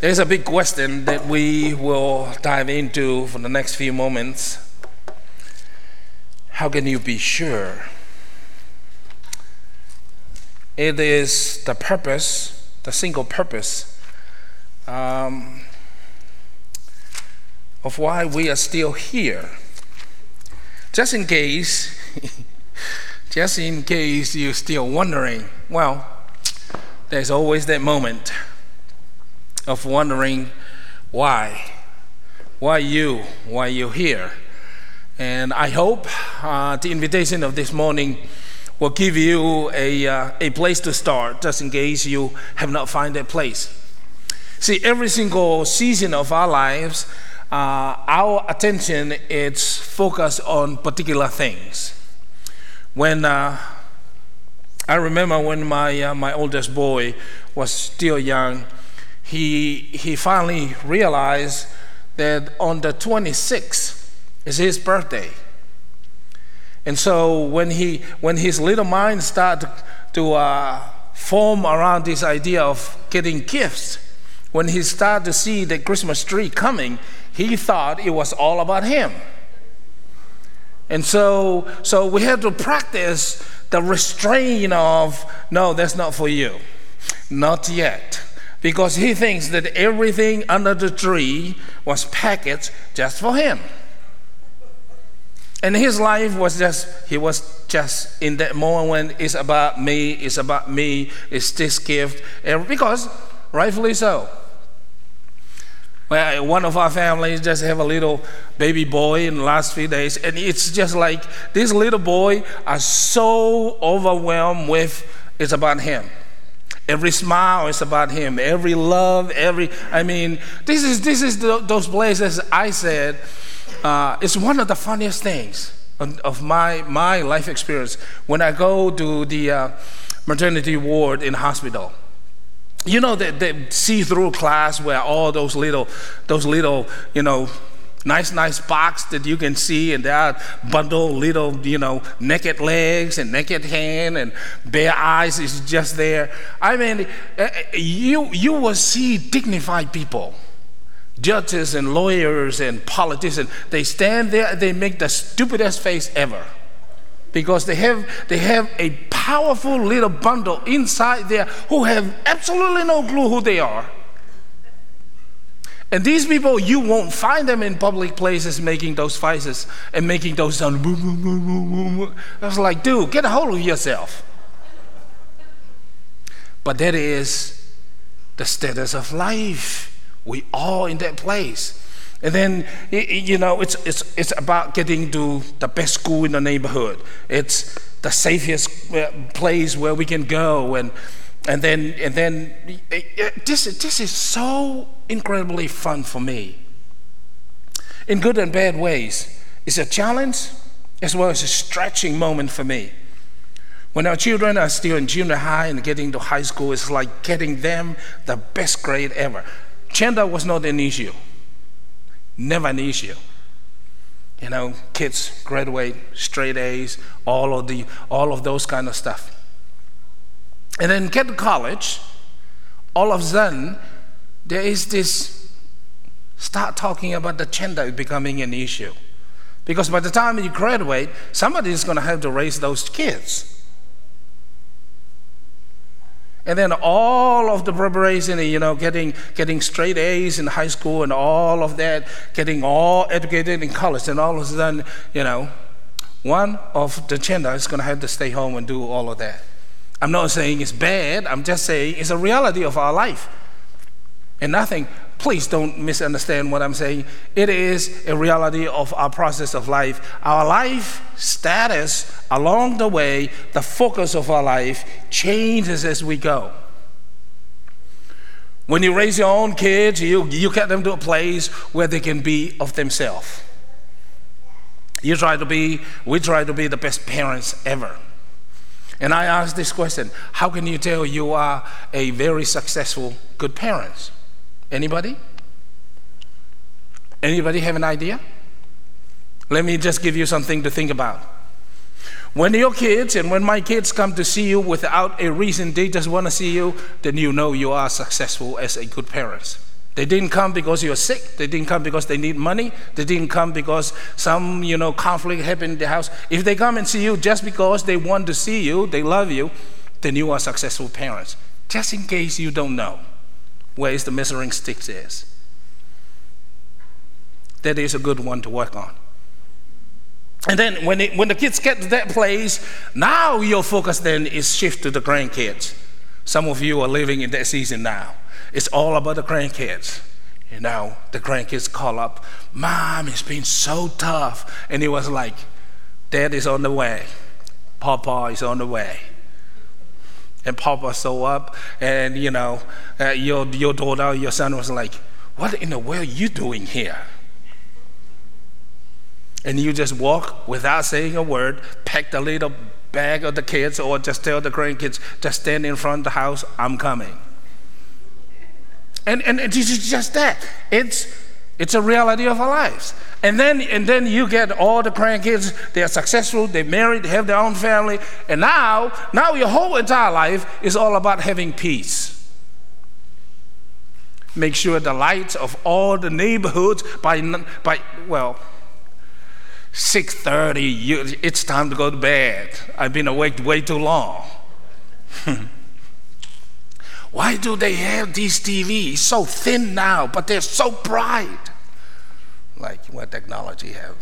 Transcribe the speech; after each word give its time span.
There's 0.00 0.20
a 0.20 0.26
big 0.26 0.44
question 0.44 1.06
that 1.06 1.26
we 1.26 1.74
will 1.74 2.32
dive 2.40 2.68
into 2.68 3.26
for 3.26 3.40
the 3.40 3.48
next 3.48 3.74
few 3.74 3.92
moments. 3.92 4.58
How 6.50 6.68
can 6.68 6.86
you 6.86 7.00
be 7.00 7.18
sure? 7.18 7.86
It 10.76 11.00
is 11.00 11.64
the 11.64 11.74
purpose, 11.74 12.70
the 12.84 12.92
single 12.92 13.24
purpose 13.24 14.00
um, 14.86 15.62
of 17.82 17.98
why 17.98 18.24
we 18.24 18.48
are 18.48 18.54
still 18.54 18.92
here. 18.92 19.50
Just 20.92 21.12
in 21.12 21.26
case, 21.26 21.92
just 23.30 23.58
in 23.58 23.82
case 23.82 24.36
you're 24.36 24.54
still 24.54 24.88
wondering, 24.88 25.46
well, 25.68 26.06
there's 27.08 27.32
always 27.32 27.66
that 27.66 27.80
moment 27.80 28.32
of 29.68 29.84
wondering 29.84 30.50
why. 31.10 31.70
Why 32.58 32.78
you? 32.78 33.22
Why 33.46 33.68
you 33.68 33.90
here? 33.90 34.32
And 35.18 35.52
I 35.52 35.68
hope 35.70 36.06
uh, 36.42 36.76
the 36.76 36.90
invitation 36.90 37.42
of 37.42 37.54
this 37.54 37.72
morning 37.72 38.18
will 38.80 38.90
give 38.90 39.16
you 39.16 39.70
a, 39.72 40.06
uh, 40.06 40.30
a 40.40 40.50
place 40.50 40.80
to 40.80 40.92
start, 40.92 41.42
just 41.42 41.60
in 41.60 41.70
case 41.70 42.06
you 42.06 42.30
have 42.56 42.70
not 42.70 42.88
found 42.88 43.16
a 43.16 43.24
place. 43.24 43.74
See, 44.60 44.80
every 44.82 45.08
single 45.08 45.64
season 45.64 46.14
of 46.14 46.32
our 46.32 46.48
lives, 46.48 47.06
uh, 47.50 47.94
our 48.06 48.44
attention 48.48 49.12
is 49.28 49.76
focused 49.76 50.40
on 50.42 50.76
particular 50.78 51.28
things. 51.28 51.94
When 52.94 53.24
uh, 53.24 53.58
I 54.88 54.94
remember 54.94 55.38
when 55.38 55.66
my, 55.66 56.02
uh, 56.02 56.14
my 56.14 56.32
oldest 56.32 56.74
boy 56.74 57.14
was 57.54 57.70
still 57.70 58.18
young, 58.18 58.64
he, 59.28 59.80
he 59.92 60.16
finally 60.16 60.74
realized 60.86 61.68
that 62.16 62.54
on 62.58 62.80
the 62.80 62.94
26th 62.94 64.10
is 64.46 64.56
his 64.56 64.78
birthday. 64.78 65.28
And 66.86 66.98
so 66.98 67.44
when, 67.44 67.70
he, 67.70 67.98
when 68.22 68.38
his 68.38 68.58
little 68.58 68.86
mind 68.86 69.22
started 69.22 69.70
to 70.14 70.32
uh, 70.32 70.82
form 71.12 71.66
around 71.66 72.06
this 72.06 72.22
idea 72.22 72.62
of 72.62 72.96
getting 73.10 73.40
gifts, 73.40 73.98
when 74.52 74.68
he 74.68 74.82
started 74.82 75.26
to 75.26 75.34
see 75.34 75.66
the 75.66 75.78
Christmas 75.78 76.24
tree 76.24 76.48
coming, 76.48 76.98
he 77.30 77.54
thought 77.54 78.00
it 78.00 78.10
was 78.10 78.32
all 78.32 78.60
about 78.60 78.84
him. 78.84 79.12
And 80.88 81.04
so, 81.04 81.70
so 81.82 82.06
we 82.06 82.22
had 82.22 82.40
to 82.40 82.50
practice 82.50 83.46
the 83.68 83.82
restraint 83.82 84.72
of, 84.72 85.30
no, 85.50 85.74
that's 85.74 85.96
not 85.96 86.14
for 86.14 86.28
you. 86.28 86.56
Not 87.28 87.68
yet 87.68 88.22
because 88.60 88.96
he 88.96 89.14
thinks 89.14 89.48
that 89.48 89.66
everything 89.68 90.44
under 90.48 90.74
the 90.74 90.90
tree 90.90 91.56
was 91.84 92.04
packaged 92.06 92.70
just 92.94 93.20
for 93.20 93.36
him. 93.36 93.60
And 95.62 95.74
his 95.76 95.98
life 95.98 96.36
was 96.36 96.58
just, 96.58 97.08
he 97.08 97.18
was 97.18 97.66
just 97.66 98.22
in 98.22 98.36
that 98.36 98.54
moment 98.54 98.90
when 98.90 99.16
it's 99.18 99.34
about 99.34 99.80
me, 99.80 100.12
it's 100.12 100.36
about 100.36 100.70
me, 100.70 101.10
it's 101.30 101.50
this 101.52 101.78
gift, 101.78 102.22
because 102.68 103.08
rightfully 103.52 103.94
so. 103.94 104.28
Well, 106.08 106.46
one 106.46 106.64
of 106.64 106.76
our 106.76 106.90
families 106.90 107.40
just 107.40 107.62
have 107.62 107.80
a 107.80 107.84
little 107.84 108.22
baby 108.56 108.84
boy 108.84 109.26
in 109.26 109.36
the 109.36 109.42
last 109.42 109.74
few 109.74 109.88
days, 109.88 110.16
and 110.16 110.38
it's 110.38 110.70
just 110.70 110.94
like 110.94 111.22
this 111.52 111.72
little 111.72 111.98
boy 111.98 112.44
are 112.66 112.78
so 112.78 113.78
overwhelmed 113.82 114.68
with 114.68 115.06
it's 115.38 115.52
about 115.52 115.80
him. 115.80 116.08
Every 116.88 117.10
smile 117.10 117.68
is 117.68 117.82
about 117.82 118.10
Him. 118.10 118.38
Every 118.38 118.74
love, 118.74 119.30
every, 119.32 119.70
I 119.92 120.02
mean, 120.02 120.38
this 120.64 120.82
is, 120.82 121.02
this 121.02 121.22
is 121.22 121.38
the, 121.38 121.58
those 121.58 121.86
places 121.86 122.40
I 122.50 122.70
said, 122.70 123.16
uh, 123.84 124.16
it's 124.22 124.36
one 124.36 124.58
of 124.58 124.68
the 124.68 124.74
funniest 124.74 125.22
things 125.22 125.72
of 126.00 126.42
my, 126.42 126.82
my 126.82 127.22
life 127.22 127.48
experience 127.48 127.96
when 128.26 128.40
I 128.40 128.52
go 128.52 128.90
to 128.90 129.24
the 129.26 129.50
uh, 129.50 129.70
maternity 130.26 130.76
ward 130.76 131.22
in 131.22 131.34
hospital. 131.34 131.92
You 132.86 133.00
know, 133.00 133.16
the, 133.16 133.32
the 133.32 133.66
see-through 133.70 134.30
class 134.30 134.80
where 134.80 135.02
all 135.02 135.30
those 135.32 135.54
little, 135.54 135.88
those 136.26 136.46
little, 136.46 136.86
you 137.12 137.22
know, 137.22 137.48
nice, 138.04 138.32
nice 138.32 138.60
box 138.60 139.04
that 139.04 139.26
you 139.26 139.36
can 139.36 139.54
see, 139.54 139.92
and 139.92 140.04
there 140.04 140.16
are 140.16 140.40
bundle 140.70 141.10
little, 141.10 141.56
you 141.66 141.78
know, 141.78 142.02
naked 142.20 142.60
legs 142.60 143.18
and 143.18 143.32
naked 143.32 143.64
hand 143.64 144.16
and 144.16 144.32
bare 144.64 144.94
eyes 144.94 145.38
is 145.38 145.60
just 145.60 145.96
there. 145.96 146.30
I 146.60 146.76
mean, 146.76 147.06
eh, 147.36 147.48
eh, 147.52 147.76
you 147.76 148.32
you 148.32 148.52
will 148.52 148.74
see 148.74 149.18
dignified 149.18 149.92
people, 149.92 150.34
judges 151.20 151.74
and 151.74 151.94
lawyers 151.94 152.60
and 152.60 152.84
politicians. 152.86 153.50
They 153.70 153.84
stand 153.84 154.30
there, 154.30 154.54
they 154.54 154.72
make 154.72 154.98
the 154.98 155.08
stupidest 155.08 155.80
face 155.80 156.10
ever. 156.14 156.44
Because 157.30 157.66
they 157.66 157.74
have 157.74 158.08
they 158.28 158.38
have 158.38 158.70
a 158.78 158.90
powerful 159.10 159.78
little 159.84 160.08
bundle 160.08 160.62
inside 160.64 161.28
there 161.28 161.44
who 161.68 161.84
have 161.84 162.14
absolutely 162.24 162.84
no 162.84 163.02
clue 163.02 163.28
who 163.28 163.42
they 163.42 163.60
are 163.60 163.84
and 165.90 166.04
these 166.04 166.26
people, 166.26 166.60
you 166.60 166.80
won't 166.80 167.12
find 167.12 167.48
them 167.48 167.62
in 167.62 167.78
public 167.78 168.14
places 168.14 168.60
making 168.60 168.94
those 168.94 169.16
faces 169.16 169.66
and 169.94 170.06
making 170.06 170.34
those 170.34 170.58
sounds. 170.58 170.86
I 170.86 172.46
was 172.46 172.58
like, 172.58 172.82
dude, 172.82 173.10
get 173.10 173.24
a 173.24 173.30
hold 173.30 173.54
of 173.54 173.60
yourself. 173.60 174.22
But 176.62 176.76
that 176.78 176.94
is 176.94 177.74
the 178.36 178.44
status 178.44 178.94
of 178.94 179.14
life. 179.14 179.98
We 180.26 180.44
all 180.52 180.84
in 180.84 180.98
that 180.98 181.16
place. 181.16 181.82
And 182.20 182.34
then, 182.34 182.66
you 182.90 183.38
know, 183.38 183.62
it's, 183.62 183.76
it's, 183.86 184.18
it's 184.18 184.32
about 184.36 184.74
getting 184.74 185.10
to 185.12 185.42
the 185.60 185.68
best 185.68 185.94
school 185.94 186.26
in 186.26 186.32
the 186.32 186.40
neighborhood. 186.40 187.00
It's 187.30 187.78
the 188.02 188.10
safest 188.10 188.92
uh, 188.92 189.10
place 189.32 189.76
where 189.76 189.94
we 189.94 190.04
can 190.04 190.24
go. 190.24 190.74
And, 190.74 190.90
and 191.46 191.62
then, 191.62 191.94
and 191.98 192.14
then 192.14 192.54
this, 193.46 193.64
this 193.64 194.00
is 194.00 194.10
so 194.10 194.88
incredibly 195.08 195.68
fun 195.68 196.02
for 196.02 196.20
me. 196.20 196.58
In 198.06 198.20
good 198.20 198.38
and 198.38 198.52
bad 198.52 198.76
ways. 198.76 199.42
It's 199.66 199.78
a 199.78 199.84
challenge 199.84 200.48
as 201.02 201.14
well 201.14 201.30
as 201.30 201.42
a 201.42 201.46
stretching 201.46 202.18
moment 202.18 202.50
for 202.50 202.64
me. 202.64 202.92
When 203.92 204.06
our 204.06 204.16
children 204.16 204.56
are 204.56 204.68
still 204.68 204.96
in 204.96 205.06
junior 205.06 205.36
high 205.36 205.66
and 205.66 205.82
getting 205.82 206.12
to 206.12 206.18
high 206.18 206.42
school, 206.42 206.72
it's 206.72 206.90
like 206.90 207.22
getting 207.22 207.60
them 207.60 207.96
the 208.26 208.36
best 208.36 208.82
grade 208.82 209.12
ever. 209.12 209.44
Gender 209.90 210.26
was 210.26 210.44
not 210.44 210.64
an 210.64 210.78
issue, 210.78 211.12
never 212.36 212.68
an 212.68 212.78
issue. 212.78 213.14
You 214.40 214.50
know, 214.50 214.74
kids 214.92 215.42
graduate 215.42 215.96
straight 216.14 216.56
A's, 216.56 216.98
all 217.26 217.58
of 217.58 217.66
the, 217.66 217.86
all 218.10 218.32
of 218.32 218.44
those 218.44 218.66
kind 218.66 218.86
of 218.86 218.94
stuff. 218.94 219.34
And 220.78 220.90
then 220.90 221.08
get 221.08 221.26
to 221.26 221.34
college, 221.34 222.00
all 222.94 223.12
of 223.12 223.20
a 223.20 223.24
sudden, 223.24 223.78
there 224.48 224.62
is 224.62 224.86
this 224.86 225.52
start 226.38 226.76
talking 226.76 227.14
about 227.14 227.36
the 227.36 227.46
gender 227.46 227.92
becoming 227.92 228.40
an 228.40 228.54
issue. 228.54 228.92
Because 229.64 229.90
by 229.90 230.00
the 230.00 230.10
time 230.10 230.38
you 230.38 230.48
graduate, 230.48 231.10
somebody 231.32 231.70
is 231.70 231.84
going 231.84 231.96
to 231.96 232.02
have 232.02 232.22
to 232.22 232.30
raise 232.30 232.58
those 232.58 232.88
kids. 232.88 233.54
And 236.46 236.58
then 236.58 236.72
all 236.72 237.50
of 237.50 237.66
the 237.66 237.74
preparation, 237.74 238.38
you 238.38 238.58
know, 238.58 238.74
getting, 238.74 239.12
getting 239.34 239.60
straight 239.60 239.98
A's 239.98 240.38
in 240.38 240.46
high 240.46 240.68
school 240.68 241.02
and 241.02 241.12
all 241.12 241.62
of 241.62 241.76
that, 241.76 242.08
getting 242.32 242.64
all 242.64 243.06
educated 243.10 243.62
in 243.62 243.68
college, 243.68 244.08
and 244.08 244.18
all 244.18 244.36
of 244.36 244.42
a 244.42 244.46
sudden, 244.46 244.82
you 245.12 245.22
know, 245.22 245.50
one 246.22 246.58
of 246.72 247.06
the 247.08 247.18
gender 247.18 247.52
is 247.52 247.66
going 247.66 247.80
to 247.80 247.84
have 247.84 248.00
to 248.00 248.08
stay 248.08 248.30
home 248.30 248.56
and 248.56 248.66
do 248.66 248.82
all 248.82 249.10
of 249.10 249.18
that. 249.18 249.42
I'm 250.00 250.10
not 250.10 250.30
saying 250.30 250.62
it's 250.62 250.72
bad, 250.72 251.26
I'm 251.26 251.44
just 251.44 251.66
saying 251.66 251.96
it's 251.98 252.08
a 252.08 252.16
reality 252.16 252.64
of 252.64 252.78
our 252.78 252.94
life. 252.94 253.28
And 254.40 254.52
nothing, 254.52 254.86
please 255.18 255.48
don't 255.48 255.78
misunderstand 255.78 256.52
what 256.52 256.62
I'm 256.62 256.74
saying. 256.74 257.04
It 257.34 257.48
is 257.48 258.06
a 258.06 258.16
reality 258.16 258.68
of 258.68 258.94
our 258.94 259.10
process 259.10 259.54
of 259.54 259.68
life. 259.68 260.16
Our 260.22 260.46
life 260.46 261.02
status 261.16 262.10
along 262.30 262.78
the 262.78 262.86
way, 262.86 263.30
the 263.52 263.62
focus 263.62 264.14
of 264.14 264.30
our 264.30 264.42
life 264.42 264.88
changes 265.10 265.84
as 265.84 266.04
we 266.04 266.16
go. 266.16 266.52
When 268.66 268.82
you 268.82 268.94
raise 268.94 269.18
your 269.18 269.30
own 269.30 269.54
kids, 269.54 270.00
you, 270.00 270.26
you 270.26 270.52
get 270.52 270.68
them 270.68 270.82
to 270.84 270.92
a 270.92 270.98
place 270.98 271.48
where 271.72 271.86
they 271.86 272.00
can 272.00 272.20
be 272.20 272.54
of 272.60 272.74
themselves. 272.74 273.42
You 275.02 275.16
try 275.16 275.36
to 275.36 275.46
be, 275.46 275.80
we 276.04 276.20
try 276.20 276.44
to 276.44 276.52
be 276.52 276.68
the 276.68 276.76
best 276.76 277.06
parents 277.06 277.60
ever. 277.66 277.96
And 279.00 279.14
I 279.14 279.24
ask 279.24 279.56
this 279.56 279.72
question 279.72 280.10
How 280.32 280.50
can 280.50 280.66
you 280.66 280.76
tell 280.76 281.06
you 281.06 281.32
are 281.32 281.64
a 281.92 282.10
very 282.10 282.44
successful, 282.44 283.14
good 283.38 283.54
parent? 283.54 284.10
Anybody? 284.70 285.16
Anybody 287.22 287.60
have 287.60 287.76
an 287.76 287.84
idea? 287.84 288.20
Let 289.50 289.64
me 289.64 289.78
just 289.78 290.02
give 290.02 290.16
you 290.16 290.26
something 290.26 290.62
to 290.62 290.70
think 290.70 290.90
about. 290.90 291.20
When 292.34 292.52
your 292.52 292.72
kids 292.72 293.16
and 293.16 293.30
when 293.30 293.42
my 293.42 293.60
kids 293.60 293.90
come 293.92 294.14
to 294.14 294.24
see 294.24 294.48
you 294.48 294.60
without 294.60 295.20
a 295.20 295.32
reason, 295.32 295.72
they 295.72 295.88
just 295.88 296.06
want 296.06 296.26
to 296.26 296.30
see 296.30 296.50
you, 296.50 296.74
then 297.02 297.16
you 297.16 297.32
know 297.32 297.52
you 297.52 297.72
are 297.72 297.88
successful 297.88 298.58
as 298.58 298.76
a 298.76 298.84
good 298.84 299.08
parent. 299.08 299.58
They 299.94 300.04
didn't 300.04 300.28
come 300.28 300.52
because 300.52 300.84
you're 300.84 300.94
sick. 300.94 301.36
They 301.38 301.48
didn't 301.48 301.66
come 301.66 301.82
because 301.82 302.06
they 302.06 302.18
need 302.18 302.36
money. 302.36 302.70
They 302.94 303.04
didn't 303.04 303.28
come 303.28 303.52
because 303.52 303.92
some, 304.14 304.62
you 304.62 304.76
know, 304.76 304.92
conflict 304.92 305.42
happened 305.42 305.72
in 305.72 305.78
the 305.78 305.88
house. 305.88 306.10
If 306.30 306.44
they 306.44 306.54
come 306.54 306.76
and 306.76 306.86
see 306.86 307.02
you 307.02 307.16
just 307.16 307.44
because 307.44 307.82
they 307.82 307.96
want 307.96 308.26
to 308.28 308.34
see 308.34 308.62
you, 308.62 308.86
they 308.86 309.02
love 309.02 309.32
you, 309.32 309.50
then 310.02 310.14
you 310.14 310.30
are 310.30 310.38
successful 310.38 310.88
parents. 310.88 311.36
Just 311.68 311.94
in 311.94 312.04
case 312.04 312.38
you 312.38 312.52
don't 312.52 312.76
know 312.76 313.00
where 313.78 313.92
is 313.92 314.02
the 314.02 314.10
measuring 314.10 314.50
stick 314.50 314.78
is. 314.88 315.24
That 317.62 317.78
is 317.78 317.94
a 317.94 317.98
good 318.00 318.18
one 318.18 318.42
to 318.42 318.50
work 318.50 318.74
on. 318.74 318.94
And 320.48 320.58
then 320.58 320.84
when, 320.84 321.00
it, 321.00 321.16
when 321.16 321.28
the 321.28 321.34
kids 321.36 321.60
get 321.60 321.80
to 321.82 321.88
that 321.88 322.08
place, 322.08 322.64
now 322.94 323.40
your 323.40 323.62
focus 323.62 324.00
then 324.00 324.26
is 324.26 324.54
shift 324.54 324.82
to 324.82 324.90
the 324.90 325.00
grandkids. 325.00 325.78
Some 326.24 326.48
of 326.48 326.60
you 326.60 326.80
are 326.80 326.88
living 326.88 327.20
in 327.20 327.30
that 327.30 327.46
season 327.46 327.82
now. 327.82 328.14
It's 328.52 328.66
all 328.68 328.96
about 328.96 329.16
the 329.16 329.22
grandkids. 329.22 330.02
You 330.52 330.60
know, 330.60 330.96
the 331.12 331.20
grandkids 331.20 331.70
call 331.70 332.00
up, 332.00 332.24
Mom, 332.52 333.06
it's 333.06 333.22
been 333.22 333.44
so 333.44 333.88
tough. 333.96 334.66
And 334.68 334.82
it 334.82 334.88
was 334.88 335.08
like, 335.08 335.34
Dad 336.10 336.34
is 336.34 336.46
on 336.46 336.62
the 336.62 336.72
way. 336.72 337.04
Papa 337.78 338.30
is 338.32 338.42
on 338.42 338.58
the 338.58 338.66
way. 338.66 339.00
And 340.44 340.56
Papa 340.56 340.94
saw 340.94 341.24
up, 341.24 341.56
and 341.80 342.16
you 342.16 342.30
know, 342.30 342.60
uh, 342.98 343.10
your, 343.10 343.46
your 343.48 343.72
daughter, 343.72 344.14
your 344.14 344.30
son 344.30 344.56
was 344.56 344.70
like, 344.70 344.94
What 345.36 345.54
in 345.54 345.70
the 345.70 345.78
world 345.78 346.02
are 346.02 346.04
you 346.04 346.28
doing 346.28 346.66
here? 346.66 346.98
and 349.44 349.58
you 349.58 349.72
just 349.72 349.94
walk 349.94 350.46
without 350.48 350.84
saying 350.84 351.16
a 351.16 351.22
word, 351.22 351.60
pack 351.84 352.10
the 352.10 352.20
little 352.20 352.52
bag 352.92 353.24
of 353.24 353.34
the 353.34 353.42
kids, 353.42 353.78
or 353.78 353.98
just 353.98 354.24
tell 354.24 354.40
the 354.40 354.50
grandkids, 354.50 355.00
just 355.20 355.42
stand 355.42 355.64
in 355.64 355.76
front 355.76 356.00
of 356.00 356.04
the 356.04 356.10
house, 356.10 356.44
I'm 356.58 356.76
coming. 356.76 357.18
And, 359.06 359.22
and 359.22 359.40
it's 359.40 359.56
just 359.88 360.14
that. 360.14 360.46
It's, 360.70 361.06
it's 361.58 361.74
a 361.74 361.82
reality 361.82 362.26
of 362.26 362.40
our 362.40 362.48
lives. 362.48 362.94
And 363.22 363.38
then, 363.38 363.60
and 363.60 363.86
then 363.86 364.06
you 364.06 364.28
get 364.28 364.52
all 364.52 364.82
the 364.82 364.90
grandkids, 364.90 365.72
they're 365.72 365.88
successful, 365.88 366.46
they're 366.46 366.64
married, 366.64 367.02
they 367.02 367.08
have 367.08 367.26
their 367.26 367.36
own 367.36 367.54
family, 367.54 367.98
and 368.28 368.40
now, 368.40 368.92
now 369.12 369.34
your 369.34 369.48
whole 369.48 369.76
entire 369.76 370.12
life 370.12 370.46
is 370.62 370.76
all 370.76 370.94
about 370.94 371.20
having 371.20 371.52
peace. 371.52 372.14
Make 374.36 374.54
sure 374.54 374.78
the 374.78 374.94
lights 374.94 375.34
of 375.34 375.56
all 375.64 375.98
the 375.98 376.10
neighborhoods 376.10 376.84
by, 377.02 377.20
by 377.64 377.80
well, 378.06 378.38
6.30, 379.72 381.18
it's 381.22 381.42
time 381.42 381.70
to 381.70 381.76
go 381.76 381.90
to 381.90 381.96
bed. 381.96 382.50
I've 382.76 382.92
been 382.92 383.08
awake 383.08 383.44
way 383.44 383.60
too 383.60 383.78
long. 383.78 384.24
Why 387.10 387.36
do 387.36 387.56
they 387.56 387.74
have 387.74 388.14
these 388.14 388.38
TVs 388.38 388.98
so 388.98 389.24
thin 389.24 389.74
now, 389.74 390.06
but 390.06 390.26
they're 390.26 390.40
so 390.40 390.70
bright? 390.70 391.47
Like 392.58 392.84
what 392.86 393.10
technology 393.10 393.72
have. 393.72 393.96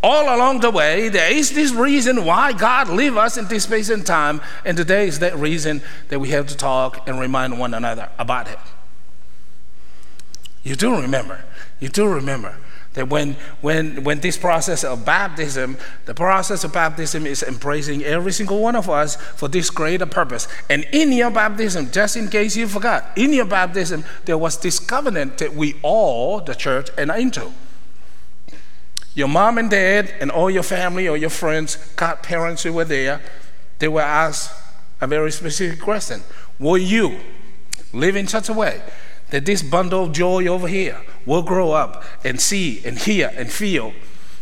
All 0.00 0.34
along 0.34 0.60
the 0.60 0.70
way, 0.70 1.08
there 1.08 1.32
is 1.32 1.52
this 1.52 1.72
reason 1.72 2.24
why 2.24 2.52
God 2.52 2.88
leave 2.88 3.16
us 3.16 3.36
in 3.36 3.48
this 3.48 3.64
space 3.64 3.90
and 3.90 4.06
time, 4.06 4.40
and 4.64 4.76
today 4.76 5.08
is 5.08 5.18
that 5.18 5.36
reason 5.36 5.82
that 6.08 6.20
we 6.20 6.28
have 6.30 6.46
to 6.46 6.56
talk 6.56 7.08
and 7.08 7.18
remind 7.18 7.58
one 7.58 7.74
another 7.74 8.08
about 8.16 8.46
it. 8.46 8.58
You 10.62 10.76
do 10.76 11.00
remember. 11.00 11.44
You 11.80 11.88
do 11.88 12.06
remember 12.06 12.56
that 12.98 13.08
when, 13.08 13.36
when, 13.60 14.02
when 14.02 14.18
this 14.18 14.36
process 14.36 14.82
of 14.82 15.04
baptism, 15.04 15.76
the 16.06 16.14
process 16.14 16.64
of 16.64 16.72
baptism 16.72 17.26
is 17.26 17.44
embracing 17.44 18.02
every 18.02 18.32
single 18.32 18.60
one 18.60 18.74
of 18.74 18.90
us 18.90 19.14
for 19.14 19.46
this 19.46 19.70
greater 19.70 20.04
purpose. 20.04 20.48
And 20.68 20.84
in 20.90 21.12
your 21.12 21.30
baptism, 21.30 21.92
just 21.92 22.16
in 22.16 22.28
case 22.28 22.56
you 22.56 22.66
forgot, 22.66 23.04
in 23.16 23.32
your 23.32 23.44
baptism, 23.44 24.04
there 24.24 24.36
was 24.36 24.58
this 24.58 24.80
covenant 24.80 25.38
that 25.38 25.54
we 25.54 25.76
all, 25.82 26.40
the 26.40 26.56
church, 26.56 26.90
enter 26.98 27.14
into. 27.14 27.52
Your 29.14 29.28
mom 29.28 29.58
and 29.58 29.70
dad 29.70 30.12
and 30.20 30.28
all 30.28 30.50
your 30.50 30.64
family 30.64 31.06
or 31.06 31.16
your 31.16 31.30
friends, 31.30 31.76
godparents 31.94 32.64
who 32.64 32.72
were 32.72 32.84
there, 32.84 33.20
they 33.78 33.86
were 33.86 34.00
asked 34.00 34.50
a 35.00 35.06
very 35.06 35.30
specific 35.30 35.80
question. 35.80 36.22
Will 36.58 36.78
you 36.78 37.20
live 37.92 38.16
in 38.16 38.26
such 38.26 38.48
a 38.48 38.52
way 38.52 38.82
that 39.30 39.44
this 39.44 39.62
bundle 39.62 40.04
of 40.04 40.12
joy 40.12 40.46
over 40.46 40.68
here 40.68 41.00
will 41.26 41.42
grow 41.42 41.72
up 41.72 42.02
and 42.24 42.40
see 42.40 42.82
and 42.84 42.98
hear 42.98 43.32
and 43.36 43.50
feel 43.50 43.92